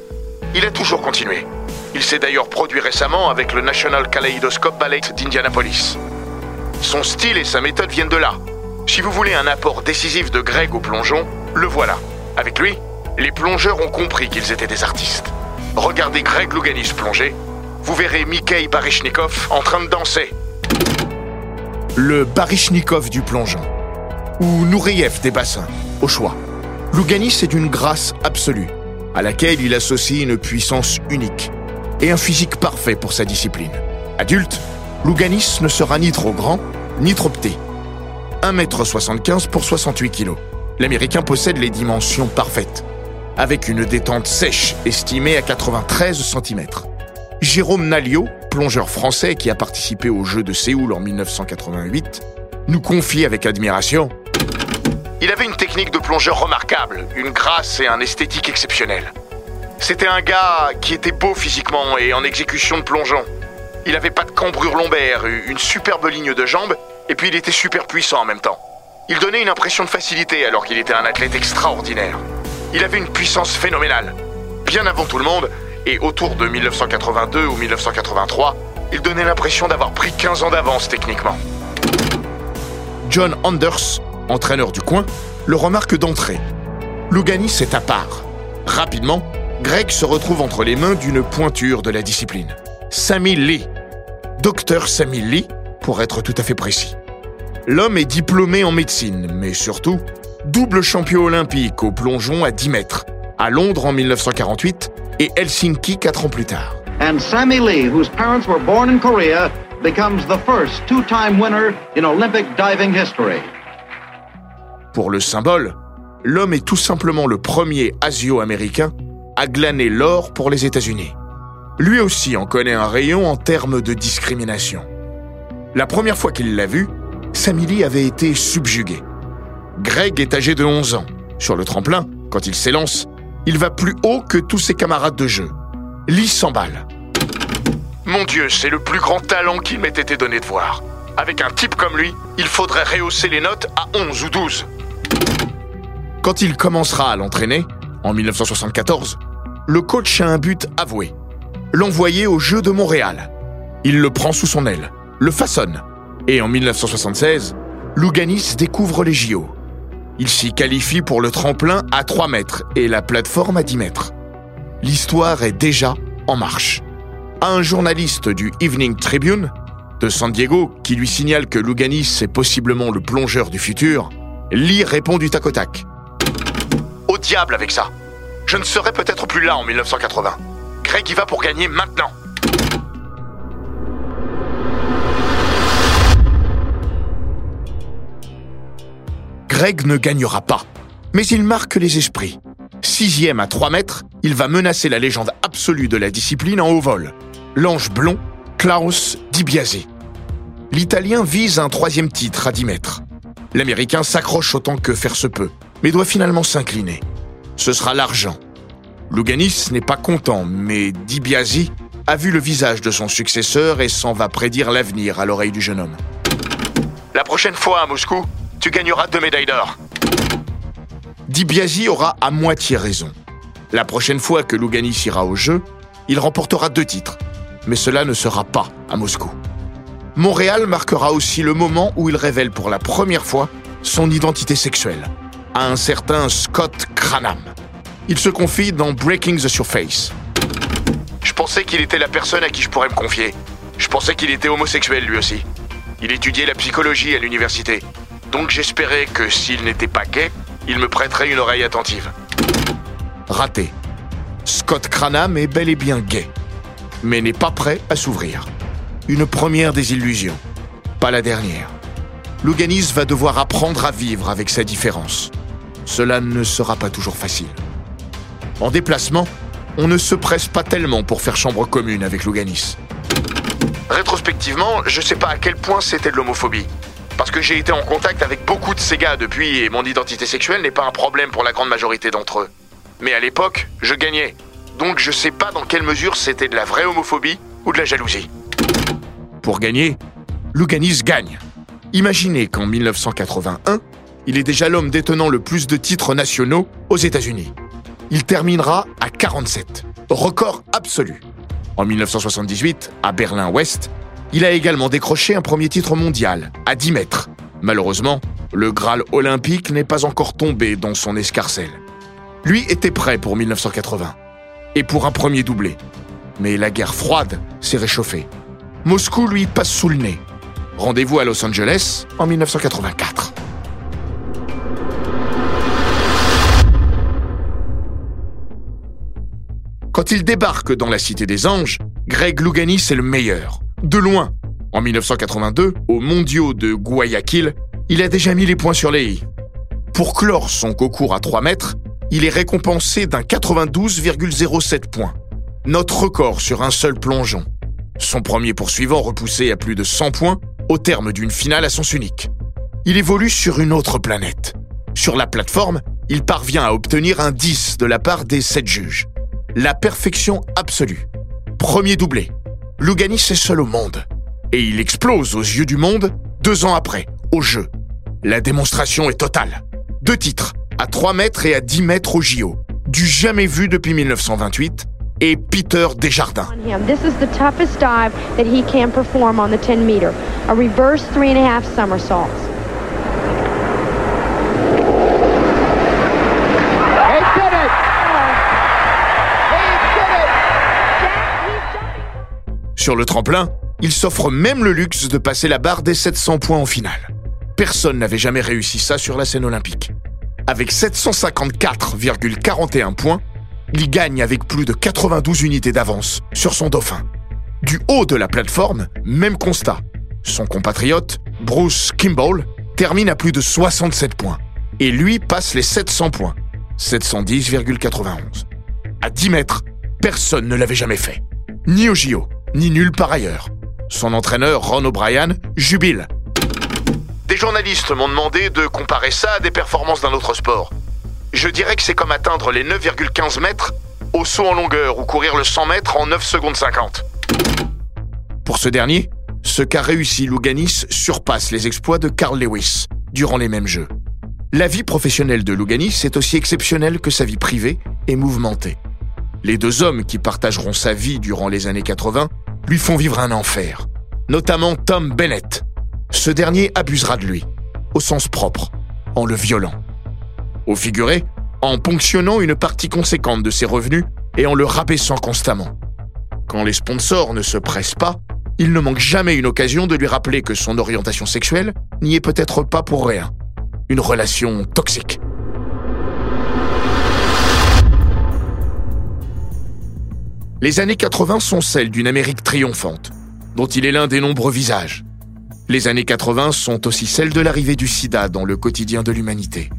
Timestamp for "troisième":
201.69-202.11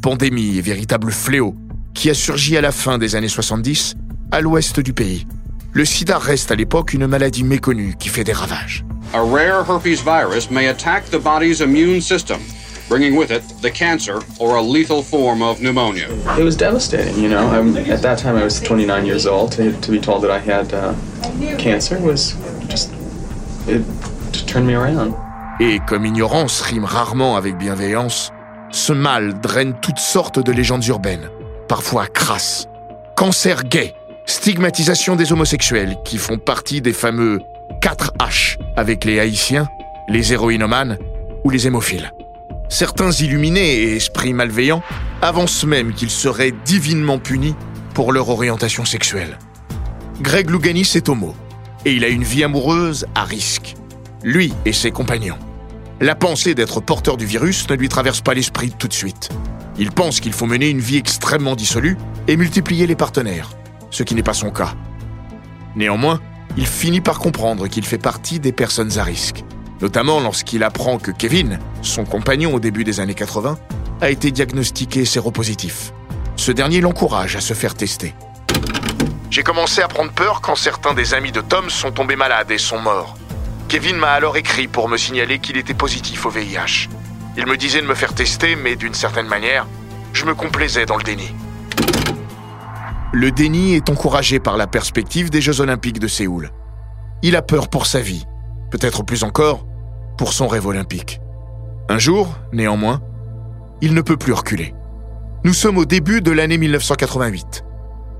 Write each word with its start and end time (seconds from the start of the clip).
Pandémie 0.00 0.56
et 0.56 0.62
véritable 0.62 1.12
fléau 1.12 1.54
qui 1.92 2.08
a 2.08 2.14
surgi 2.14 2.56
à 2.56 2.62
la 2.62 2.72
fin 2.72 2.96
des 2.96 3.14
années 3.14 3.28
70 3.28 3.96
à 4.32 4.40
l'ouest 4.40 4.80
du 4.80 4.94
pays. 4.94 5.26
Le 5.72 5.84
sida 5.84 6.18
reste 6.18 6.50
à 6.50 6.54
l'époque 6.54 6.94
une 6.94 7.06
maladie 7.06 7.44
méconnue 7.44 7.94
qui 7.98 8.08
fait 8.08 8.24
des 8.24 8.32
ravages. 8.32 8.86
A 9.12 9.20
rare 9.20 9.68
herpes 9.68 10.02
virus 10.02 10.50
may 10.50 10.68
attack 10.68 11.10
the 11.10 11.18
body's 11.18 11.60
immune 11.60 12.00
system, 12.00 12.38
bringing 12.88 13.16
with 13.16 13.30
it 13.30 13.42
the 13.62 13.70
cancer 13.70 14.20
or 14.38 14.56
a 14.56 14.62
lethal 14.62 15.02
form 15.02 15.42
of 15.42 15.60
pneumonia. 15.60 16.08
It 16.38 16.44
was 16.44 16.56
devastating, 16.56 17.20
you 17.22 17.28
know. 17.28 17.46
I'm, 17.48 17.76
at 17.76 18.02
that 18.02 18.18
time, 18.18 18.36
I 18.36 18.44
was 18.44 18.60
29 18.60 19.06
years 19.06 19.26
old. 19.26 19.52
To, 19.52 19.72
to 19.72 19.90
be 19.90 20.00
told 20.00 20.22
that 20.22 20.30
I 20.30 20.38
had 20.38 20.72
uh, 20.72 20.94
cancer 21.58 21.98
was 22.00 22.34
just 22.68 22.92
it 23.68 23.82
just 24.32 24.48
turned 24.48 24.66
me 24.66 24.74
around. 24.74 25.14
Et 25.60 25.80
comme 25.86 26.04
ignorance 26.04 26.60
rime 26.60 26.84
rarement 26.84 27.36
avec 27.36 27.56
bienveillance, 27.56 28.30
ce 28.70 28.92
mal 28.92 29.40
draine 29.40 29.74
toutes 29.80 29.98
sortes 29.98 30.38
de 30.38 30.52
légendes 30.52 30.86
urbaines, 30.86 31.30
parfois 31.68 32.06
crasses. 32.06 32.68
Cancer 33.16 33.64
gay, 33.64 33.94
Stigmatisation 34.26 35.14
des 35.14 35.32
homosexuels 35.32 35.96
qui 36.04 36.18
font 36.18 36.36
partie 36.36 36.80
des 36.80 36.92
fameux 36.92 37.40
4 37.80 38.12
H 38.18 38.58
avec 38.76 39.04
les 39.04 39.20
haïtiens, 39.20 39.68
les 40.08 40.32
héroïnomanes 40.32 40.98
ou 41.44 41.50
les 41.50 41.68
hémophiles. 41.68 42.12
Certains 42.68 43.10
illuminés 43.12 43.82
et 43.82 43.96
esprits 43.96 44.32
malveillants 44.32 44.82
avancent 45.22 45.64
même 45.64 45.92
qu'ils 45.92 46.10
seraient 46.10 46.52
divinement 46.64 47.18
punis 47.18 47.54
pour 47.94 48.12
leur 48.12 48.28
orientation 48.28 48.84
sexuelle. 48.84 49.38
Greg 50.20 50.50
Louganis 50.50 50.92
est 50.94 51.08
homo 51.08 51.34
et 51.84 51.92
il 51.92 52.04
a 52.04 52.08
une 52.08 52.24
vie 52.24 52.42
amoureuse 52.42 53.06
à 53.14 53.24
risque. 53.24 53.74
Lui 54.22 54.52
et 54.64 54.72
ses 54.72 54.90
compagnons. 54.90 55.38
La 56.00 56.14
pensée 56.14 56.54
d'être 56.54 56.80
porteur 56.80 57.16
du 57.16 57.24
virus 57.24 57.68
ne 57.70 57.76
lui 57.76 57.88
traverse 57.88 58.20
pas 58.20 58.34
l'esprit 58.34 58.72
tout 58.76 58.88
de 58.88 58.92
suite. 58.92 59.30
Il 59.78 59.92
pense 59.92 60.20
qu'il 60.20 60.32
faut 60.32 60.46
mener 60.46 60.68
une 60.68 60.80
vie 60.80 60.96
extrêmement 60.96 61.54
dissolue 61.54 61.96
et 62.28 62.36
multiplier 62.36 62.86
les 62.86 62.96
partenaires, 62.96 63.50
ce 63.90 64.02
qui 64.02 64.14
n'est 64.14 64.22
pas 64.22 64.34
son 64.34 64.50
cas. 64.50 64.74
Néanmoins, 65.76 66.20
il 66.56 66.66
finit 66.66 67.00
par 67.00 67.18
comprendre 67.18 67.68
qu'il 67.68 67.84
fait 67.84 67.98
partie 67.98 68.40
des 68.40 68.52
personnes 68.52 68.98
à 68.98 69.04
risque, 69.04 69.44
notamment 69.80 70.20
lorsqu'il 70.20 70.62
apprend 70.62 70.98
que 70.98 71.10
Kevin, 71.10 71.58
son 71.82 72.04
compagnon 72.04 72.54
au 72.54 72.60
début 72.60 72.84
des 72.84 73.00
années 73.00 73.14
80, 73.14 73.58
a 74.00 74.10
été 74.10 74.30
diagnostiqué 74.30 75.04
séropositif. 75.04 75.92
Ce 76.36 76.52
dernier 76.52 76.80
l'encourage 76.80 77.36
à 77.36 77.40
se 77.40 77.54
faire 77.54 77.74
tester. 77.74 78.14
J'ai 79.30 79.42
commencé 79.42 79.82
à 79.82 79.88
prendre 79.88 80.12
peur 80.12 80.40
quand 80.40 80.54
certains 80.54 80.94
des 80.94 81.14
amis 81.14 81.32
de 81.32 81.40
Tom 81.40 81.68
sont 81.70 81.90
tombés 81.92 82.16
malades 82.16 82.50
et 82.50 82.58
sont 82.58 82.78
morts. 82.78 83.16
Kevin 83.68 83.96
m'a 83.96 84.12
alors 84.12 84.36
écrit 84.36 84.68
pour 84.68 84.88
me 84.88 84.96
signaler 84.96 85.40
qu'il 85.40 85.56
était 85.56 85.74
positif 85.74 86.24
au 86.26 86.30
VIH. 86.30 86.88
Il 87.36 87.46
me 87.46 87.56
disait 87.56 87.82
de 87.82 87.86
me 87.86 87.94
faire 87.94 88.14
tester, 88.14 88.56
mais 88.56 88.76
d'une 88.76 88.94
certaine 88.94 89.26
manière, 89.26 89.66
je 90.12 90.24
me 90.24 90.34
complaisais 90.34 90.86
dans 90.86 90.96
le 90.96 91.02
déni. 91.02 91.34
Le 93.12 93.30
déni 93.30 93.74
est 93.74 93.90
encouragé 93.90 94.38
par 94.40 94.56
la 94.56 94.66
perspective 94.66 95.30
des 95.30 95.40
Jeux 95.40 95.60
olympiques 95.60 95.98
de 95.98 96.08
Séoul. 96.08 96.50
Il 97.22 97.34
a 97.34 97.42
peur 97.42 97.68
pour 97.68 97.86
sa 97.86 98.00
vie, 98.00 98.26
peut-être 98.70 99.02
plus 99.02 99.24
encore 99.24 99.66
pour 100.16 100.32
son 100.32 100.48
rêve 100.48 100.66
olympique. 100.66 101.20
Un 101.88 101.98
jour, 101.98 102.34
néanmoins, 102.52 103.00
il 103.80 103.94
ne 103.94 104.00
peut 104.00 104.16
plus 104.16 104.32
reculer. 104.32 104.74
Nous 105.44 105.52
sommes 105.52 105.78
au 105.78 105.84
début 105.84 106.20
de 106.20 106.32
l'année 106.32 106.58
1988. 106.58 107.64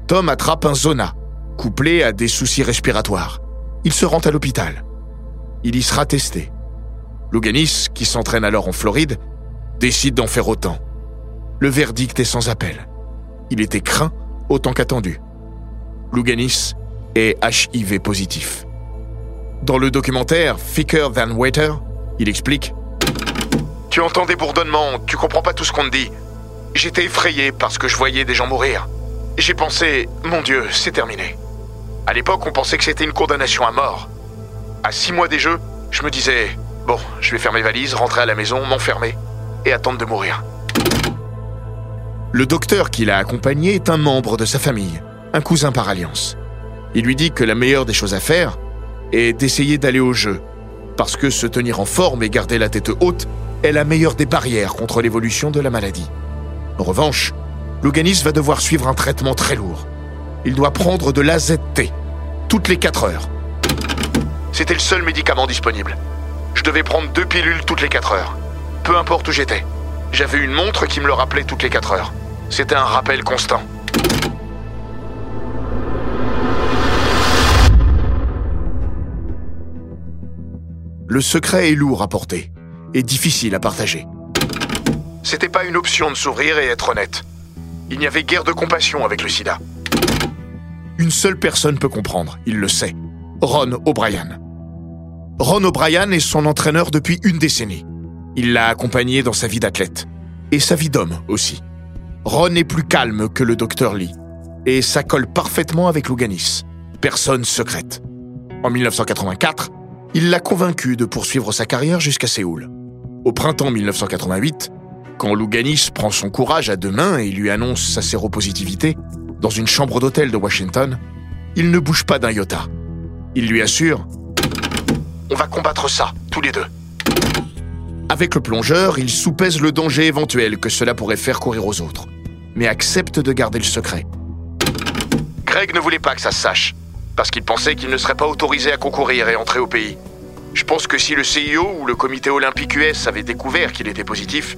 Tom 0.06 0.28
attrape 0.28 0.64
un 0.66 0.74
zona, 0.74 1.14
couplé 1.56 2.02
à 2.02 2.12
des 2.12 2.28
soucis 2.28 2.62
respiratoires. 2.62 3.40
Il 3.85 3.92
se 3.92 4.04
rend 4.04 4.18
à 4.18 4.30
l'hôpital. 4.30 4.85
Il 5.64 5.74
y 5.74 5.82
sera 5.82 6.06
testé. 6.06 6.52
Louganis, 7.32 7.87
qui 7.92 8.04
s'entraîne 8.04 8.44
alors 8.44 8.68
en 8.68 8.72
Floride, 8.72 9.18
décide 9.80 10.14
d'en 10.14 10.26
faire 10.26 10.48
autant. 10.48 10.78
Le 11.59 11.68
verdict 11.68 12.20
est 12.20 12.24
sans 12.24 12.48
appel. 12.48 12.87
Il 13.50 13.61
était 13.61 13.80
craint 13.80 14.12
autant 14.48 14.72
qu'attendu. 14.72 15.20
Louganis 16.12 16.74
est 17.14 17.37
HIV 17.42 18.00
positif. 18.00 18.65
Dans 19.62 19.78
le 19.78 19.90
documentaire 19.90 20.56
Thicker 20.56 21.12
Than 21.12 21.32
Waiter, 21.32 21.72
il 22.18 22.28
explique 22.28 22.72
Tu 23.90 24.00
entends 24.00 24.26
des 24.26 24.36
bourdonnements, 24.36 24.98
tu 25.06 25.16
comprends 25.16 25.42
pas 25.42 25.54
tout 25.54 25.64
ce 25.64 25.72
qu'on 25.72 25.84
te 25.84 25.90
dit. 25.90 26.10
J'étais 26.74 27.04
effrayé 27.04 27.52
parce 27.52 27.78
que 27.78 27.88
je 27.88 27.96
voyais 27.96 28.24
des 28.24 28.34
gens 28.34 28.46
mourir. 28.46 28.86
J'ai 29.38 29.54
pensé, 29.54 30.08
mon 30.24 30.42
Dieu, 30.42 30.66
c'est 30.70 30.92
terminé. 30.92 31.36
À 32.06 32.12
l'époque, 32.12 32.46
on 32.46 32.52
pensait 32.52 32.78
que 32.78 32.84
c'était 32.84 33.04
une 33.04 33.12
condamnation 33.12 33.66
à 33.66 33.72
mort. 33.72 34.08
À 34.84 34.92
six 34.92 35.12
mois 35.12 35.26
des 35.26 35.38
Jeux, 35.38 35.58
je 35.90 36.02
me 36.02 36.10
disais, 36.10 36.50
bon, 36.86 36.98
je 37.20 37.32
vais 37.32 37.38
faire 37.38 37.52
mes 37.52 37.62
valises, 37.62 37.94
rentrer 37.94 38.20
à 38.20 38.26
la 38.26 38.34
maison, 38.34 38.64
m'enfermer 38.64 39.16
et 39.64 39.72
attendre 39.72 39.98
de 39.98 40.04
mourir. 40.04 40.44
Le 42.32 42.46
docteur 42.46 42.90
qui 42.90 43.04
l'a 43.04 43.18
accompagné 43.18 43.74
est 43.74 43.88
un 43.88 43.96
membre 43.96 44.36
de 44.36 44.44
sa 44.44 44.58
famille, 44.58 45.02
un 45.32 45.40
cousin 45.40 45.72
par 45.72 45.88
alliance. 45.88 46.36
Il 46.94 47.04
lui 47.04 47.16
dit 47.16 47.32
que 47.32 47.42
la 47.44 47.54
meilleure 47.54 47.86
des 47.86 47.94
choses 47.94 48.14
à 48.14 48.20
faire 48.20 48.58
est 49.12 49.32
d'essayer 49.32 49.78
d'aller 49.78 50.00
au 50.00 50.12
jeu, 50.12 50.40
parce 50.96 51.16
que 51.16 51.30
se 51.30 51.46
tenir 51.46 51.80
en 51.80 51.84
forme 51.84 52.22
et 52.22 52.30
garder 52.30 52.58
la 52.58 52.68
tête 52.68 52.90
haute 53.00 53.26
est 53.62 53.72
la 53.72 53.84
meilleure 53.84 54.14
des 54.14 54.26
barrières 54.26 54.74
contre 54.74 55.02
l'évolution 55.02 55.50
de 55.50 55.60
la 55.60 55.70
maladie. 55.70 56.08
En 56.78 56.84
revanche, 56.84 57.32
Louganis 57.82 58.22
va 58.24 58.32
devoir 58.32 58.60
suivre 58.60 58.88
un 58.88 58.94
traitement 58.94 59.34
très 59.34 59.54
lourd. 59.54 59.86
Il 60.44 60.54
doit 60.54 60.72
prendre 60.72 61.12
de 61.12 61.20
l'AZT, 61.20 61.92
toutes 62.48 62.68
les 62.68 62.76
4 62.76 63.04
heures. 63.04 63.28
C'était 64.52 64.74
le 64.74 64.80
seul 64.80 65.02
médicament 65.02 65.46
disponible. 65.46 65.96
Je 66.54 66.62
devais 66.62 66.82
prendre 66.82 67.10
deux 67.12 67.26
pilules 67.26 67.64
toutes 67.66 67.82
les 67.82 67.88
4 67.88 68.12
heures. 68.12 68.36
Peu 68.84 68.96
importe 68.96 69.28
où 69.28 69.32
j'étais. 69.32 69.64
J'avais 70.12 70.38
une 70.38 70.52
montre 70.52 70.86
qui 70.86 71.00
me 71.00 71.06
le 71.06 71.12
rappelait 71.12 71.44
toutes 71.44 71.62
les 71.62 71.70
4 71.70 71.92
heures. 71.92 72.12
C'était 72.48 72.74
un 72.74 72.84
rappel 72.84 73.24
constant. 73.24 73.62
Le 81.16 81.22
secret 81.22 81.72
est 81.72 81.74
lourd 81.74 82.02
à 82.02 82.09
porter 82.09 82.50
et 82.92 83.02
difficile 83.02 83.55
à 83.55 83.59
partager. 83.59 84.07
C'était 85.22 85.48
pas 85.48 85.64
une 85.64 85.74
option 85.74 86.11
de 86.11 86.14
sourire 86.14 86.59
et 86.59 86.66
être 86.66 86.90
honnête. 86.90 87.22
Il 87.88 87.98
n'y 87.98 88.07
avait 88.07 88.22
guère 88.22 88.44
de 88.44 88.52
compassion 88.52 89.02
avec 89.02 89.22
le 89.22 89.31
sida. 89.31 89.59
Une 90.98 91.11
seule 91.11 91.38
personne 91.38 91.79
peut 91.79 91.88
comprendre, 91.88 92.38
il 92.44 92.59
le 92.59 92.68
sait. 92.68 92.94
Ron 93.40 93.79
O'Brien. 93.87 94.38
Ron 95.38 95.64
O'Brien 95.64 96.11
est 96.11 96.20
son 96.20 96.44
entraîneur 96.44 96.90
depuis 96.90 97.18
une 97.24 97.38
décennie. 97.38 97.87
Il 98.37 98.52
l'a 98.52 98.68
accompagné 98.68 99.22
dans 99.22 99.33
sa 99.33 99.46
vie 99.46 99.59
d'athlète. 99.59 100.05
Et 100.52 100.61
sa 100.61 100.74
vie 100.74 100.90
d'homme 100.90 101.22
aussi. 101.29 101.62
Ron 102.26 102.55
est 102.57 102.64
plus 102.64 102.85
calme 102.85 103.31
que 103.31 103.42
le 103.42 103.57
docteur 103.57 103.94
Lee. 103.94 104.12
Et 104.66 104.83
ça 104.83 105.02
colle 105.02 105.29
parfaitement 105.29 105.88
avec 105.88 106.11
Louganis. 106.11 106.64
Personne 107.00 107.46
secrète. 107.46 108.02
En 108.62 108.68
1984, 108.68 109.70
il 110.16 110.31
l'a 110.31 110.40
convaincu 110.40 110.96
de 110.96 111.05
poursuivre 111.05 111.52
sa 111.52 111.66
carrière 111.66 112.00
jusqu'à 112.00 112.26
Séoul. 112.26 112.70
Au 113.26 113.33
printemps 113.33 113.70
1988, 113.70 114.70
quand 115.18 115.35
Louganis 115.35 115.90
prend 115.94 116.11
son 116.11 116.31
courage 116.31 116.70
à 116.70 116.76
deux 116.76 116.90
mains 116.90 117.18
et 117.18 117.29
lui 117.29 117.50
annonce 117.50 117.87
sa 117.87 118.00
séropositivité, 118.00 118.96
dans 119.42 119.50
une 119.50 119.66
chambre 119.66 120.00
d'hôtel 120.00 120.31
de 120.31 120.37
Washington, 120.38 120.98
il 121.55 121.70
ne 121.70 121.79
bouge 121.79 122.05
pas 122.05 122.18
d'un 122.18 122.31
iota. 122.31 122.64
Il 123.35 123.46
lui 123.46 123.61
assure 123.61 124.07
On 125.31 125.35
va 125.35 125.48
combattre 125.48 125.90
ça, 125.90 126.14
tous 126.31 126.40
les 126.40 126.50
deux. 126.50 126.64
Avec 128.09 128.35
le 128.35 128.40
plongeur, 128.40 128.98
il 128.98 129.11
soupèse 129.11 129.61
le 129.61 129.70
danger 129.70 130.07
éventuel 130.07 130.57
que 130.57 130.70
cela 130.70 130.94
pourrait 130.94 131.18
faire 131.18 131.40
courir 131.40 131.66
aux 131.66 131.83
autres, 131.83 132.07
mais 132.55 132.68
accepte 132.68 133.20
de 133.20 133.35
garder 133.35 133.59
le 133.59 133.64
secret. 133.64 134.07
Greg 135.44 135.74
ne 135.74 135.81
voulait 135.81 135.98
pas 135.98 136.14
que 136.14 136.22
ça 136.22 136.31
se 136.31 136.40
sache, 136.40 136.74
parce 137.16 137.31
qu'il 137.31 137.42
pensait 137.42 137.74
qu'il 137.74 137.88
ne 137.88 137.96
serait 137.96 138.14
pas 138.14 138.26
autorisé 138.26 138.70
à 138.70 138.76
concourir 138.76 139.29
et 139.29 139.37
entrer 139.37 139.59
au 139.59 139.66
pays. 139.66 139.96
Je 140.55 140.64
pense 140.64 140.87
que 140.87 140.98
si 140.98 141.14
le 141.14 141.24
CIO 141.24 141.76
ou 141.81 141.87
le 141.87 141.96
comité 141.96 142.31
olympique 142.31 142.76
US 142.76 143.07
avait 143.07 143.22
découvert 143.22 143.72
qu'il 143.72 143.88
était 143.88 144.05
positif, 144.05 144.57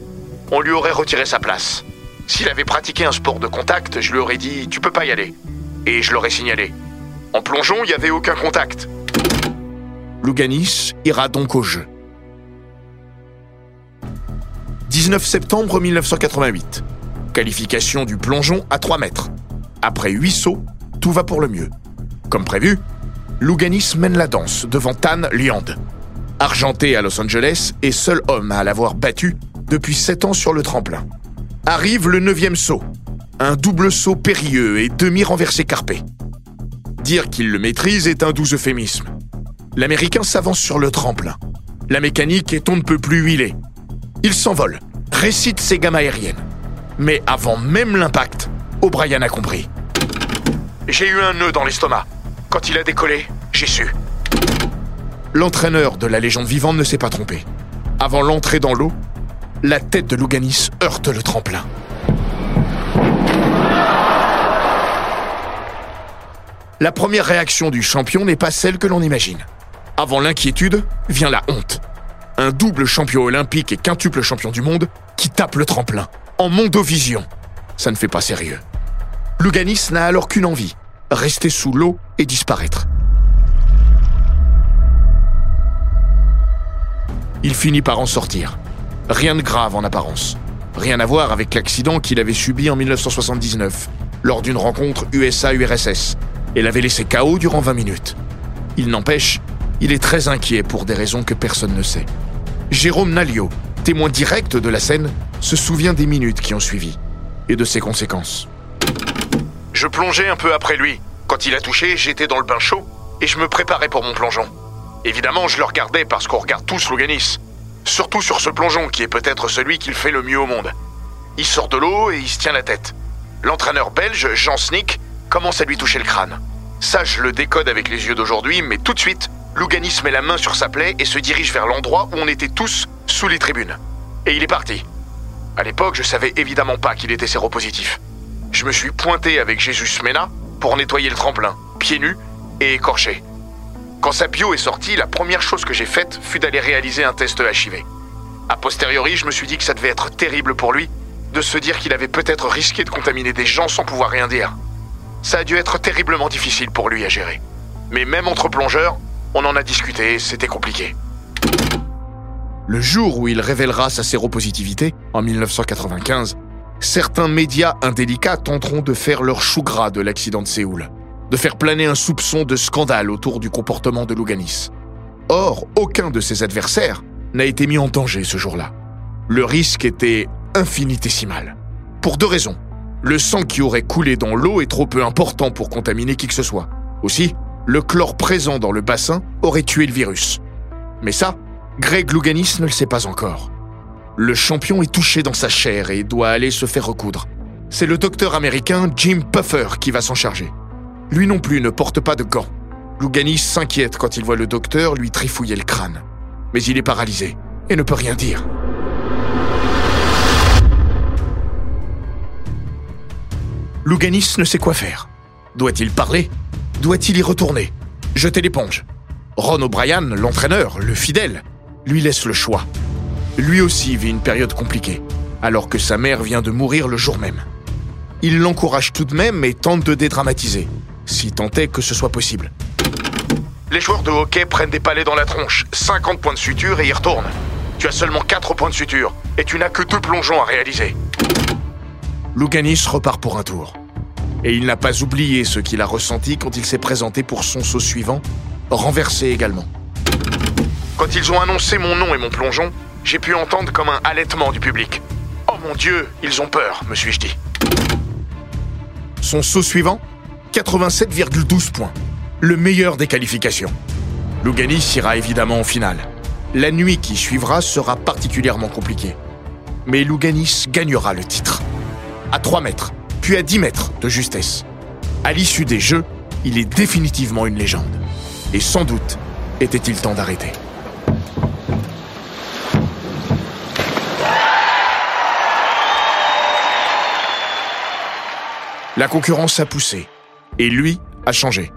on 0.51 0.61
lui 0.61 0.73
aurait 0.73 0.93
retiré 0.93 1.25
sa 1.25 1.39
place. 1.39 1.85
S'il 2.27 2.49
avait 2.49 2.65
pratiqué 2.65 3.05
un 3.05 3.13
sport 3.13 3.39
de 3.39 3.47
contact, 3.47 4.01
je 4.01 4.13
lui 4.13 4.19
aurais 4.19 4.37
dit 4.37 4.69
Tu 4.69 4.81
peux 4.81 4.91
pas 4.91 5.07
y 5.07 5.13
aller. 5.13 5.35
Et 5.87 6.03
je 6.03 6.13
l'aurais 6.13 6.31
signalé. 6.31 6.73
En 7.33 7.43
plongeon, 7.43 7.77
il 7.85 7.89
n'y 7.89 7.95
avait 7.95 8.11
aucun 8.11 8.35
contact. 8.35 8.89
Louganis 10.23 10.93
ira 11.05 11.29
donc 11.29 11.55
au 11.55 11.63
jeu. 11.63 11.87
19 14.91 15.25
septembre 15.25 15.81
1988. 15.81 16.83
Qualification 17.33 18.05
du 18.05 18.17
plongeon 18.17 18.65
à 18.69 18.79
3 18.79 18.99
mètres. 18.99 19.31
Après 19.81 20.11
8 20.11 20.31
sauts, 20.31 20.65
tout 21.01 21.13
va 21.13 21.25
pour 21.25 21.41
le 21.41 21.49
mieux. 21.49 21.71
Comme 22.29 22.45
prévu, 22.45 22.79
Louganis 23.41 23.95
mène 23.97 24.17
la 24.17 24.27
danse 24.27 24.67
devant 24.67 24.95
Tan 24.95 25.23
Liand, 25.33 25.65
argenté 26.39 26.97
à 26.97 27.03
Los 27.03 27.21
Angeles 27.21 27.73
et 27.83 27.93
seul 27.93 28.21
homme 28.29 28.53
à 28.53 28.65
l'avoir 28.65 28.95
battu 28.95 29.37
depuis 29.69 29.95
7 29.95 30.25
ans 30.25 30.33
sur 30.33 30.53
le 30.53 30.63
tremplin. 30.63 31.07
Arrive 31.67 32.09
le 32.09 32.21
neuvième 32.21 32.57
saut, 32.57 32.83
un 33.39 33.57
double 33.57 33.93
saut 33.93 34.17
périlleux 34.17 34.81
et 34.81 34.89
demi-renversé 34.89 35.65
carpé. 35.65 36.03
Dire 37.03 37.31
qu'il 37.31 37.51
le 37.51 37.59
maîtrise 37.59 38.09
est 38.09 38.23
un 38.23 38.33
doux 38.33 38.53
euphémisme. 38.53 39.07
L'Américain 39.77 40.23
s'avance 40.23 40.59
sur 40.59 40.79
le 40.79 40.91
tremplin. 40.91 41.37
La 41.89 42.01
mécanique 42.01 42.53
est 42.53 42.69
on 42.69 42.77
ne 42.77 42.83
peut 42.83 42.99
plus 42.99 43.21
huilée. 43.21 43.55
Il 44.23 44.35
s'envole, 44.35 44.81
récite 45.13 45.61
ses 45.61 45.79
gammes 45.79 45.95
aériennes. 45.95 46.45
Mais 46.99 47.23
avant 47.27 47.57
même 47.57 47.97
l'impact, 47.97 48.51
O'Brien 48.83 49.23
a 49.23 49.29
compris. 49.29 49.69
J'ai 50.89 51.09
eu 51.09 51.21
un 51.21 51.35
nœud 51.35 51.53
dans 51.53 51.65
l'estomac. 51.65 52.07
Quand 52.51 52.71
il 52.71 52.79
a 52.79 52.83
décollé, 52.83 53.27
j'ai 53.53 53.67
su. 53.67 53.95
L'entraîneur 55.35 55.99
de 55.99 56.07
la 56.07 56.19
légende 56.19 56.47
vivante 56.47 56.77
ne 56.77 56.85
s'est 56.85 56.97
pas 56.97 57.11
trompé. 57.11 57.45
Avant 58.01 58.23
l'entrée 58.23 58.59
dans 58.59 58.73
l'eau, 58.73 58.91
la 59.63 59.81
tête 59.81 60.07
de 60.07 60.17
Louganis 60.17 60.71
heurte 60.83 61.09
le 61.09 61.23
tremplin. 61.23 61.65
La 66.81 66.93
première 66.93 67.27
réaction 67.27 67.71
du 67.71 67.83
champion 67.83 68.25
n'est 68.25 68.37
pas 68.37 68.51
celle 68.51 68.79
que 68.79 68.87
l'on 68.87 69.03
imagine. 69.03 69.45
Avant 69.99 70.21
l'inquiétude 70.21 70.85
vient 71.11 71.29
la 71.29 71.43
honte. 71.49 71.81
Un 72.39 72.51
double 72.51 72.87
champion 72.87 73.25
olympique 73.25 73.73
et 73.73 73.77
quintuple 73.77 74.23
champion 74.23 74.51
du 74.53 74.63
monde 74.63 74.89
qui 75.17 75.29
tape 75.29 75.57
le 75.57 75.67
tremplin, 75.67 76.07
en 76.39 76.49
mondovision. 76.49 77.27
Ça 77.77 77.91
ne 77.91 77.97
fait 77.97 78.09
pas 78.09 78.21
sérieux. 78.21 78.61
Louganis 79.41 79.89
n'a 79.91 80.07
alors 80.07 80.29
qu'une 80.29 80.47
envie, 80.47 80.77
rester 81.11 81.51
sous 81.51 81.73
l'eau 81.73 81.99
et 82.19 82.27
disparaître. 82.27 82.87
Il 87.43 87.55
finit 87.55 87.83
par 87.83 88.01
en 88.01 88.07
sortir. 88.07 88.59
Rien 89.09 89.35
de 89.35 89.43
grave 89.43 89.77
en 89.77 89.85
apparence. 89.85 90.37
Rien 90.77 91.01
à 91.01 91.07
voir 91.07 91.33
avec 91.33 91.55
l'accident 91.55 92.01
qu'il 92.01 92.21
avait 92.21 92.33
subi 92.33 92.69
en 92.69 92.77
1979, 92.77 93.89
lors 94.23 94.43
d'une 94.43 94.57
rencontre 94.57 95.07
USA-URSS, 95.13 96.17
et 96.57 96.63
l'avait 96.63 96.81
laissé 96.81 97.05
KO 97.05 97.39
durant 97.39 97.61
20 97.61 97.75
minutes. 97.75 98.17
Il 98.77 98.89
n'empêche, 98.89 99.41
il 99.81 99.93
est 99.93 100.03
très 100.03 100.29
inquiet 100.29 100.63
pour 100.63 100.85
des 100.85 100.95
raisons 100.95 101.23
que 101.23 101.35
personne 101.35 101.75
ne 101.75 101.83
sait. 101.83 102.07
Jérôme 102.71 103.13
Nalio, 103.13 103.49
témoin 103.85 104.09
direct 104.09 104.57
de 104.57 104.69
la 104.69 104.81
scène, 104.81 105.11
se 105.41 105.57
souvient 105.57 105.95
des 105.95 106.07
minutes 106.07 106.41
qui 106.41 106.55
ont 106.55 106.61
suivi 106.61 106.99
et 107.49 107.57
de 107.57 107.65
ses 107.65 107.81
conséquences. 107.81 108.49
Je 109.81 109.87
plongeais 109.87 110.29
un 110.29 110.35
peu 110.35 110.55
après 110.55 110.75
lui. 110.75 111.01
Quand 111.29 111.47
il 111.47 111.55
a 111.55 111.61
touché, 111.61 111.97
j'étais 111.97 112.27
dans 112.27 112.41
le 112.41 112.45
bain 112.45 112.59
chaud 112.59 112.85
et 113.21 113.29
je 113.29 113.39
me 113.39 113.47
préparais 113.47 113.89
pour 113.89 114.03
mon 114.03 114.13
plongeon. 114.13 114.45
Évidemment, 115.05 115.47
je 115.47 115.57
le 115.57 115.63
regardais 115.63 116.05
parce 116.05 116.27
qu'on 116.27 116.39
regarde 116.39 116.67
tous 116.67 116.91
Louganis. 116.91 117.39
Surtout 117.85 118.21
sur 118.21 118.41
ce 118.41 118.51
plongeon 118.51 118.89
qui 118.89 119.05
est 119.05 119.07
peut-être 119.07 119.47
celui 119.47 119.79
qu'il 119.79 119.95
fait 119.95 120.11
le 120.11 120.25
mieux 120.25 120.41
au 120.41 120.47
monde. 120.47 120.73
Il 121.37 121.47
sort 121.47 121.69
de 121.69 121.77
l'eau 121.77 122.11
et 122.11 122.19
il 122.19 122.29
se 122.29 122.41
tient 122.41 122.51
la 122.51 122.65
tête. 122.65 122.93
L'entraîneur 123.45 123.93
belge, 123.93 124.35
Jean 124.35 124.57
Snick, 124.57 124.99
commence 125.31 125.61
à 125.61 125.65
lui 125.65 125.77
toucher 125.77 126.01
le 126.01 126.05
crâne. 126.05 126.41
Ça, 126.81 127.05
je 127.05 127.23
le 127.23 127.31
décode 127.31 127.69
avec 127.69 127.89
les 127.89 128.05
yeux 128.09 128.17
d'aujourd'hui, 128.17 128.63
mais 128.63 128.79
tout 128.79 128.95
de 128.95 128.99
suite, 128.99 129.31
Louganis 129.55 130.01
met 130.03 130.11
la 130.11 130.23
main 130.23 130.39
sur 130.39 130.57
sa 130.57 130.69
plaie 130.69 130.97
et 130.99 131.05
se 131.05 131.21
dirige 131.21 131.53
vers 131.53 131.69
l'endroit 131.69 132.09
où 132.11 132.17
on 132.17 132.27
était 132.27 132.49
tous 132.49 132.89
sous 133.07 133.29
les 133.29 133.39
tribunes. 133.39 133.79
Et 134.27 134.35
il 134.35 134.43
est 134.43 134.49
parti. 134.49 134.85
À 135.57 135.63
l'époque, 135.63 135.95
je 135.95 136.03
savais 136.03 136.33
évidemment 136.35 136.79
pas 136.79 136.97
qu'il 136.97 137.13
était 137.13 137.29
séropositif. 137.29 138.01
Je 138.53 138.65
me 138.65 138.73
suis 138.73 138.91
pointé 138.91 139.39
avec 139.39 139.61
Jésus 139.61 139.87
Mena 140.03 140.29
pour 140.61 140.77
nettoyer 140.77 141.11
le 141.11 141.17
tremplin, 141.17 141.55
pieds 141.79 141.99
nus 141.99 142.17
et 142.61 142.75
écorché. 142.75 143.23
Quand 144.01 144.13
sa 144.13 144.27
bio 144.27 144.55
est 144.55 144.59
sortie, 144.59 144.97
la 144.97 145.07
première 145.07 145.43
chose 145.43 145.65
que 145.65 145.75
j'ai 145.75 145.87
faite 145.87 146.19
fut 146.23 146.39
d'aller 146.39 146.61
réaliser 146.61 147.05
un 147.05 147.13
test 147.13 147.41
HIV. 147.41 147.83
A 148.49 148.57
posteriori, 148.57 149.17
je 149.17 149.27
me 149.27 149.31
suis 149.31 149.47
dit 149.47 149.59
que 149.59 149.65
ça 149.65 149.75
devait 149.75 149.89
être 149.89 150.11
terrible 150.11 150.55
pour 150.55 150.73
lui 150.73 150.89
de 151.35 151.41
se 151.43 151.59
dire 151.59 151.79
qu'il 151.79 151.93
avait 151.93 152.09
peut-être 152.09 152.49
risqué 152.49 152.85
de 152.85 152.91
contaminer 152.91 153.33
des 153.33 153.47
gens 153.47 153.69
sans 153.69 153.85
pouvoir 153.85 154.11
rien 154.11 154.29
dire. 154.29 154.57
Ça 155.23 155.39
a 155.39 155.45
dû 155.45 155.57
être 155.57 155.79
terriblement 155.79 156.29
difficile 156.29 156.71
pour 156.71 156.89
lui 156.89 157.05
à 157.05 157.09
gérer. 157.09 157.41
Mais 157.91 158.05
même 158.05 158.29
entre 158.29 158.49
plongeurs, 158.49 158.97
on 159.35 159.45
en 159.45 159.57
a 159.57 159.63
discuté, 159.63 160.19
c'était 160.19 160.47
compliqué. 160.47 160.97
Le 162.67 162.81
jour 162.81 163.19
où 163.19 163.29
il 163.29 163.41
révélera 163.41 163.91
sa 163.91 164.03
séropositivité, 164.03 164.95
en 165.13 165.23
1995, 165.23 166.37
certains 166.81 167.29
médias 167.29 167.75
indélicats 167.83 168.37
tenteront 168.37 168.81
de 168.81 168.95
faire 168.95 169.23
leur 169.23 169.43
chou 169.43 169.63
gras 169.63 169.91
de 169.91 170.01
l'accident 170.01 170.43
de 170.43 170.47
Séoul, 170.47 170.91
de 171.31 171.37
faire 171.37 171.57
planer 171.57 171.87
un 171.87 171.95
soupçon 171.95 172.45
de 172.45 172.57
scandale 172.57 173.11
autour 173.11 173.41
du 173.41 173.51
comportement 173.51 174.07
de 174.07 174.15
Louganis. 174.15 174.71
Or, 175.29 175.67
aucun 175.77 176.11
de 176.11 176.21
ses 176.21 176.43
adversaires 176.43 177.03
n'a 177.35 177.45
été 177.45 177.67
mis 177.67 177.79
en 177.79 177.89
danger 177.89 178.25
ce 178.25 178.39
jour-là. 178.39 178.73
Le 179.29 179.45
risque 179.45 179.85
était 179.85 180.27
infinitésimal. 180.55 181.57
Pour 182.01 182.17
deux 182.17 182.27
raisons. 182.27 182.57
Le 183.03 183.19
sang 183.19 183.43
qui 183.43 183.63
aurait 183.63 183.83
coulé 183.83 184.17
dans 184.17 184.35
l'eau 184.35 184.61
est 184.61 184.71
trop 184.71 184.87
peu 184.87 185.05
important 185.05 185.51
pour 185.51 185.69
contaminer 185.69 186.17
qui 186.17 186.27
que 186.27 186.35
ce 186.35 186.43
soit. 186.43 186.69
Aussi, 187.03 187.35
le 187.67 187.83
chlore 187.83 188.17
présent 188.17 188.59
dans 188.59 188.73
le 188.73 188.81
bassin 188.81 189.23
aurait 189.43 189.63
tué 189.63 189.87
le 189.87 189.93
virus. 189.93 190.41
Mais 191.03 191.13
ça, 191.13 191.37
Greg 191.79 192.11
Louganis 192.11 192.57
ne 192.59 192.65
le 192.65 192.73
sait 192.73 192.87
pas 192.87 193.07
encore. 193.07 193.51
Le 194.21 194.35
champion 194.35 194.83
est 194.83 194.93
touché 194.93 195.23
dans 195.23 195.33
sa 195.33 195.49
chair 195.49 195.91
et 195.91 196.03
doit 196.03 196.31
aller 196.31 196.51
se 196.51 196.67
faire 196.67 196.87
recoudre. 196.87 197.29
C'est 197.71 197.87
le 197.87 197.99
docteur 197.99 198.35
américain 198.35 198.91
Jim 198.97 199.21
Puffer 199.21 199.69
qui 199.81 199.93
va 199.93 200.01
s'en 200.01 200.17
charger. 200.17 200.53
Lui 201.13 201.29
non 201.29 201.39
plus 201.39 201.61
ne 201.61 201.71
porte 201.71 202.01
pas 202.01 202.17
de 202.17 202.25
gants. 202.25 202.49
Louganis 202.99 203.39
s'inquiète 203.39 203.97
quand 203.97 204.17
il 204.17 204.25
voit 204.25 204.35
le 204.35 204.49
docteur 204.49 204.97
lui 204.97 205.13
trifouiller 205.13 205.55
le 205.55 205.63
crâne. 205.63 206.03
Mais 206.53 206.61
il 206.61 206.77
est 206.77 206.83
paralysé 206.83 207.37
et 207.71 207.77
ne 207.77 207.85
peut 207.85 207.95
rien 207.95 208.17
dire. 208.17 208.45
Louganis 213.85 214.35
ne 214.37 214.45
sait 214.45 214.59
quoi 214.59 214.75
faire. 214.75 215.09
Doit-il 215.55 215.93
parler? 215.93 216.29
Doit-il 216.83 217.17
y 217.19 217.23
retourner? 217.23 217.73
Jeter 218.17 218.41
l'éponge 218.41 218.85
Ron 219.37 219.63
O'Brien, 219.63 220.01
l'entraîneur, 220.01 220.81
le 220.81 220.95
fidèle, 220.97 221.45
lui 221.87 222.01
laisse 222.01 222.25
le 222.25 222.33
choix. 222.33 222.65
Lui 223.39 223.61
aussi 223.61 223.97
vit 223.97 224.11
une 224.11 224.21
période 224.21 224.53
compliquée, 224.53 225.01
alors 225.43 225.69
que 225.69 225.79
sa 225.79 225.97
mère 225.97 226.25
vient 226.25 226.43
de 226.43 226.51
mourir 226.51 226.89
le 226.89 226.97
jour 226.97 227.19
même. 227.19 227.41
Il 228.21 228.41
l'encourage 228.41 228.93
tout 228.93 229.05
de 229.05 229.15
même 229.15 229.45
et 229.45 229.55
tente 229.55 229.85
de 229.85 229.95
dédramatiser, 229.95 230.67
si 231.07 231.31
tant 231.31 231.49
est 231.51 231.69
que 231.69 231.81
ce 231.81 231.95
soit 231.95 232.09
possible. 232.11 232.51
Les 233.71 233.81
joueurs 233.81 234.03
de 234.03 234.11
hockey 234.11 234.45
prennent 234.45 234.71
des 234.71 234.81
palets 234.81 235.05
dans 235.05 235.15
la 235.15 235.25
tronche, 235.25 235.67
50 235.73 236.21
points 236.21 236.35
de 236.35 236.39
suture 236.39 236.81
et 236.81 236.89
y 236.89 236.93
retournent. 236.93 237.31
Tu 237.79 237.87
as 237.87 237.93
seulement 237.93 238.23
4 238.23 238.55
points 238.55 238.71
de 238.71 238.75
suture 238.75 239.15
et 239.39 239.45
tu 239.45 239.57
n'as 239.57 239.69
que 239.69 239.85
deux 239.85 240.01
plongeons 240.01 240.43
à 240.43 240.45
réaliser. 240.45 240.97
Louganis 242.35 242.87
repart 242.89 243.21
pour 243.21 243.39
un 243.39 243.45
tour. 243.45 243.75
Et 244.43 244.57
il 244.57 244.67
n'a 244.67 244.77
pas 244.77 245.03
oublié 245.05 245.45
ce 245.45 245.61
qu'il 245.61 245.81
a 245.81 245.87
ressenti 245.87 246.39
quand 246.39 246.57
il 246.57 246.65
s'est 246.65 246.79
présenté 246.79 247.23
pour 247.23 247.45
son 247.45 247.63
saut 247.63 247.79
suivant, 247.79 248.21
renversé 248.71 249.29
également. 249.29 249.65
Quand 250.97 251.15
ils 251.15 251.31
ont 251.31 251.41
annoncé 251.41 251.79
mon 251.79 251.95
nom 251.95 252.13
et 252.17 252.19
mon 252.19 252.31
plongeon, 252.31 252.73
j'ai 253.05 253.19
pu 253.19 253.35
entendre 253.35 253.73
comme 253.73 253.89
un 253.89 254.01
halètement 254.05 254.53
du 254.53 254.61
public. 254.61 255.03
Oh 255.47 255.57
mon 255.67 255.75
Dieu, 255.75 256.09
ils 256.23 256.41
ont 256.43 256.49
peur, 256.49 256.83
me 256.89 256.95
suis-je 256.95 257.21
dit. 257.21 257.37
Son 259.21 259.43
saut 259.43 259.63
suivant 259.63 260.01
87,12 260.53 261.73
points. 261.73 261.93
Le 262.41 262.57
meilleur 262.57 262.97
des 262.97 263.07
qualifications. 263.07 263.73
Louganis 264.45 264.95
ira 264.97 265.17
évidemment 265.17 265.61
en 265.61 265.65
finale. 265.65 265.99
La 266.55 266.71
nuit 266.71 266.99
qui 266.99 267.17
suivra 267.17 267.61
sera 267.61 267.97
particulièrement 267.97 268.69
compliquée. 268.69 269.15
Mais 269.87 270.05
Louganis 270.05 270.67
gagnera 270.69 271.15
le 271.15 271.25
titre. 271.25 271.63
À 272.33 272.39
3 272.39 272.61
mètres, 272.61 272.93
puis 273.21 273.37
à 273.37 273.43
10 273.43 273.59
mètres 273.59 273.93
de 274.01 274.09
justesse. 274.09 274.65
À 275.25 275.33
l'issue 275.33 275.65
des 275.65 275.81
Jeux, 275.81 276.05
il 276.45 276.59
est 276.59 276.65
définitivement 276.65 277.47
une 277.47 277.57
légende. 277.57 277.85
Et 278.55 278.61
sans 278.61 278.85
doute 278.85 279.19
était-il 279.61 280.01
temps 280.01 280.15
d'arrêter. 280.15 280.53
La 288.99 289.07
concurrence 289.07 289.61
a 289.61 289.65
poussé. 289.65 290.09
Et 290.59 290.69
lui 290.69 291.01
a 291.25 291.31
changé. 291.31 291.71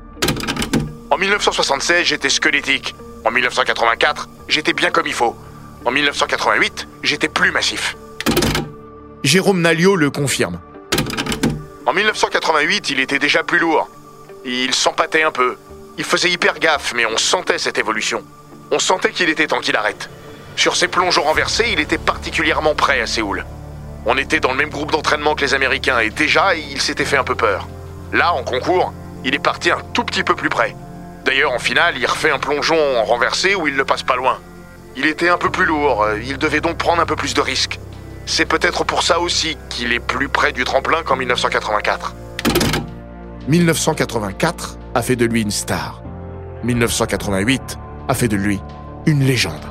En 1.12 1.20
1976, 1.20 2.04
j'étais 2.04 2.30
squelettique. 2.30 2.96
En 3.24 3.30
1984, 3.30 4.28
j'étais 4.48 4.74
bien 4.74 4.90
comme 4.90 5.06
il 5.06 5.14
faut. 5.14 5.36
En 5.86 5.92
1988, 5.92 6.88
j'étais 7.04 7.28
plus 7.28 7.52
massif. 7.52 7.96
Jérôme 9.24 9.62
Nalio 9.62 9.96
le 9.96 10.10
confirme. 10.10 10.60
En 11.86 11.94
1988, 11.94 12.90
il 12.90 13.00
était 13.00 13.20
déjà 13.20 13.44
plus 13.44 13.60
lourd. 13.60 13.88
Il 14.44 14.74
s'empâtait 14.74 15.22
un 15.22 15.32
peu. 15.32 15.58
Il 16.00 16.04
faisait 16.04 16.32
hyper 16.32 16.58
gaffe, 16.58 16.92
mais 16.96 17.06
on 17.06 17.20
sentait 17.20 17.60
cette 17.60 17.78
évolution. 17.78 18.24
On 18.72 18.80
sentait 18.80 19.12
qu'il 19.12 19.30
était 19.30 19.46
temps 19.46 19.62
qu'il 19.62 19.76
arrête. 19.76 20.10
Sur 20.56 20.76
ses 20.76 20.88
plongeons 20.88 21.22
renversés, 21.22 21.70
il 21.72 21.80
était 21.80 22.00
particulièrement 22.00 22.74
prêt 22.74 23.00
à 23.00 23.06
Séoul. 23.06 23.46
On 24.06 24.18
était 24.18 24.40
dans 24.40 24.52
le 24.52 24.58
même 24.58 24.70
groupe 24.70 24.92
d'entraînement 24.92 25.36
que 25.36 25.42
les 25.42 25.54
Américains 25.54 26.00
et 26.00 26.10
déjà, 26.10 26.56
il 26.56 26.82
s'était 26.82 27.06
fait 27.06 27.18
un 27.18 27.24
peu 27.24 27.36
peur. 27.36 27.68
Là, 28.12 28.34
en 28.34 28.44
concours, 28.44 28.94
il 29.24 29.36
est 29.36 29.40
parti 29.40 29.70
un 29.70 29.80
tout 29.94 30.04
petit 30.04 30.24
peu 30.24 30.36
plus 30.36 30.50
près. 30.50 30.76
D'ailleurs, 31.24 31.52
en 31.52 31.60
finale, 31.60 31.96
il 31.98 32.06
refait 32.06 32.32
un 32.32 32.40
plongeon 32.40 32.98
en 32.98 33.04
renversé 33.04 33.54
où 33.54 33.68
il 33.68 33.76
ne 33.76 33.84
passe 33.84 34.04
pas 34.04 34.16
loin. 34.16 34.40
Il 34.96 35.06
était 35.06 35.30
un 35.30 35.38
peu 35.38 35.50
plus 35.50 35.66
lourd, 35.66 36.06
il 36.22 36.38
devait 36.38 36.62
donc 36.62 36.78
prendre 36.78 37.02
un 37.02 37.06
peu 37.06 37.16
plus 37.16 37.34
de 37.34 37.42
risques. 37.42 37.80
C'est 38.26 38.46
peut-être 38.46 38.84
pour 38.84 39.04
ça 39.04 39.20
aussi 39.20 39.58
qu'il 39.70 39.94
est 39.94 40.00
plus 40.00 40.30
près 40.30 40.52
du 40.52 40.64
tremplin 40.64 41.04
qu'en 41.04 41.16
1984. 41.16 42.16
1984 43.48 44.78
a 44.96 45.02
fait 45.02 45.16
de 45.16 45.26
lui 45.26 45.42
une 45.42 45.52
star. 45.52 46.02
1988 46.64 47.78
a 48.08 48.14
fait 48.14 48.28
de 48.28 48.36
lui 48.36 48.60
une 49.06 49.24
légende. 49.24 49.71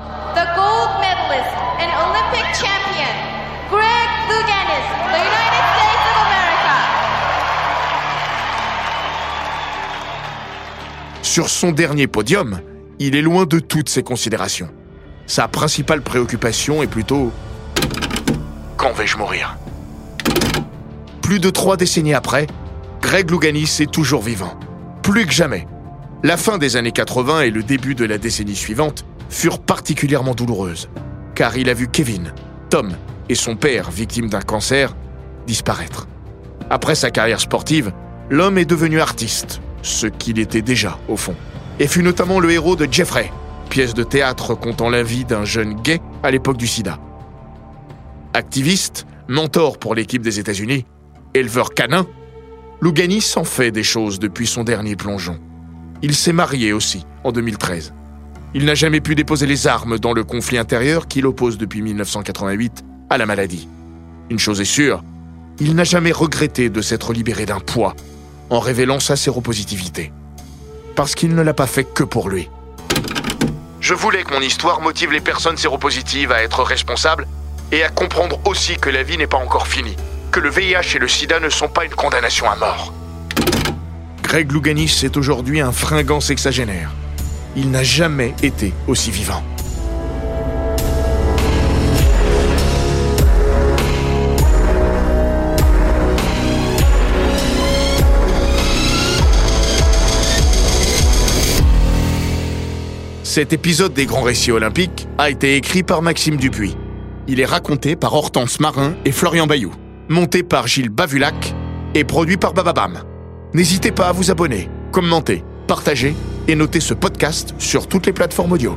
Sur 11.30 11.48
son 11.48 11.70
dernier 11.70 12.08
podium, 12.08 12.58
il 12.98 13.14
est 13.14 13.22
loin 13.22 13.46
de 13.46 13.60
toutes 13.60 13.88
ces 13.88 14.02
considérations. 14.02 14.68
Sa 15.28 15.46
principale 15.46 16.02
préoccupation 16.02 16.82
est 16.82 16.88
plutôt 16.88 17.30
Quand 18.76 18.92
vais-je 18.92 19.16
mourir? 19.16 19.56
Plus 21.22 21.38
de 21.38 21.48
trois 21.48 21.76
décennies 21.76 22.14
après, 22.14 22.48
Greg 23.00 23.30
Louganis 23.30 23.76
est 23.78 23.92
toujours 23.92 24.22
vivant. 24.22 24.58
Plus 25.04 25.24
que 25.24 25.32
jamais. 25.32 25.68
La 26.24 26.36
fin 26.36 26.58
des 26.58 26.74
années 26.74 26.90
80 26.90 27.42
et 27.42 27.50
le 27.50 27.62
début 27.62 27.94
de 27.94 28.04
la 28.04 28.18
décennie 28.18 28.56
suivante 28.56 29.04
furent 29.28 29.60
particulièrement 29.60 30.34
douloureuses, 30.34 30.88
car 31.36 31.56
il 31.56 31.70
a 31.70 31.74
vu 31.74 31.86
Kevin, 31.86 32.34
Tom 32.70 32.90
et 33.28 33.36
son 33.36 33.54
père, 33.54 33.92
victimes 33.92 34.30
d'un 34.30 34.42
cancer, 34.42 34.96
disparaître. 35.46 36.08
Après 36.70 36.96
sa 36.96 37.12
carrière 37.12 37.38
sportive, 37.38 37.92
l'homme 38.30 38.58
est 38.58 38.64
devenu 38.64 39.00
artiste, 39.00 39.60
ce 39.82 40.06
qu'il 40.06 40.38
était 40.38 40.62
déjà 40.62 40.98
au 41.08 41.16
fond, 41.16 41.34
et 41.78 41.86
fut 41.86 42.02
notamment 42.02 42.40
le 42.40 42.50
héros 42.50 42.76
de 42.76 42.86
Jeffrey, 42.90 43.32
pièce 43.68 43.94
de 43.94 44.02
théâtre 44.02 44.54
contant 44.54 44.90
la 44.90 45.02
vie 45.02 45.24
d'un 45.24 45.44
jeune 45.44 45.74
gay 45.74 46.00
à 46.22 46.30
l'époque 46.30 46.56
du 46.56 46.66
sida. 46.66 46.98
Activiste, 48.34 49.06
mentor 49.28 49.78
pour 49.78 49.94
l'équipe 49.94 50.22
des 50.22 50.38
États-Unis, 50.38 50.84
éleveur 51.34 51.70
canin, 51.74 52.06
Louganis 52.80 53.34
en 53.36 53.44
fait 53.44 53.70
des 53.70 53.82
choses 53.82 54.18
depuis 54.18 54.46
son 54.46 54.64
dernier 54.64 54.96
plongeon. 54.96 55.38
Il 56.02 56.14
s'est 56.14 56.32
marié 56.32 56.72
aussi 56.72 57.04
en 57.24 57.32
2013. 57.32 57.92
Il 58.54 58.64
n'a 58.64 58.74
jamais 58.74 59.00
pu 59.00 59.14
déposer 59.14 59.46
les 59.46 59.66
armes 59.66 59.98
dans 59.98 60.14
le 60.14 60.24
conflit 60.24 60.56
intérieur 60.56 61.06
qui 61.06 61.20
l'oppose 61.20 61.58
depuis 61.58 61.82
1988 61.82 62.84
à 63.10 63.18
la 63.18 63.26
maladie. 63.26 63.68
Une 64.30 64.38
chose 64.38 64.60
est 64.60 64.64
sûre, 64.64 65.04
il 65.60 65.74
n'a 65.74 65.84
jamais 65.84 66.10
regretté 66.10 66.70
de 66.70 66.80
s'être 66.80 67.12
libéré 67.12 67.44
d'un 67.44 67.60
poids 67.60 67.94
en 68.50 68.58
révélant 68.58 69.00
sa 69.00 69.16
séropositivité. 69.16 70.12
Parce 70.96 71.14
qu'il 71.14 71.34
ne 71.34 71.42
l'a 71.42 71.54
pas 71.54 71.66
fait 71.66 71.84
que 71.84 72.04
pour 72.04 72.28
lui. 72.28 72.50
Je 73.80 73.94
voulais 73.94 74.22
que 74.24 74.34
mon 74.34 74.40
histoire 74.40 74.80
motive 74.80 75.12
les 75.12 75.20
personnes 75.20 75.56
séropositives 75.56 76.32
à 76.32 76.42
être 76.42 76.62
responsables 76.62 77.26
et 77.72 77.82
à 77.82 77.88
comprendre 77.88 78.38
aussi 78.44 78.76
que 78.76 78.90
la 78.90 79.02
vie 79.02 79.16
n'est 79.16 79.26
pas 79.26 79.38
encore 79.38 79.66
finie, 79.66 79.96
que 80.32 80.40
le 80.40 80.50
VIH 80.50 80.96
et 80.96 80.98
le 80.98 81.08
sida 81.08 81.40
ne 81.40 81.48
sont 81.48 81.68
pas 81.68 81.84
une 81.84 81.94
condamnation 81.94 82.50
à 82.50 82.56
mort. 82.56 82.92
Greg 84.22 84.52
Louganis 84.52 85.00
est 85.02 85.16
aujourd'hui 85.16 85.60
un 85.60 85.72
fringant 85.72 86.20
sexagénaire. 86.20 86.90
Il 87.56 87.70
n'a 87.70 87.82
jamais 87.82 88.34
été 88.42 88.72
aussi 88.86 89.10
vivant. 89.10 89.42
Cet 103.30 103.52
épisode 103.52 103.94
des 103.94 104.06
Grands 104.06 104.24
Récits 104.24 104.50
Olympiques 104.50 105.06
a 105.16 105.30
été 105.30 105.54
écrit 105.54 105.84
par 105.84 106.02
Maxime 106.02 106.36
Dupuis. 106.36 106.76
Il 107.28 107.38
est 107.38 107.44
raconté 107.44 107.94
par 107.94 108.12
Hortense 108.12 108.58
Marin 108.58 108.96
et 109.04 109.12
Florian 109.12 109.46
Bayou, 109.46 109.72
monté 110.08 110.42
par 110.42 110.66
Gilles 110.66 110.88
Bavulac 110.88 111.54
et 111.94 112.02
produit 112.02 112.38
par 112.38 112.54
Bababam. 112.54 113.04
N'hésitez 113.54 113.92
pas 113.92 114.08
à 114.08 114.12
vous 114.12 114.32
abonner, 114.32 114.68
commenter, 114.90 115.44
partager 115.68 116.16
et 116.48 116.56
noter 116.56 116.80
ce 116.80 116.92
podcast 116.92 117.54
sur 117.60 117.86
toutes 117.86 118.06
les 118.06 118.12
plateformes 118.12 118.50
audio. 118.50 118.76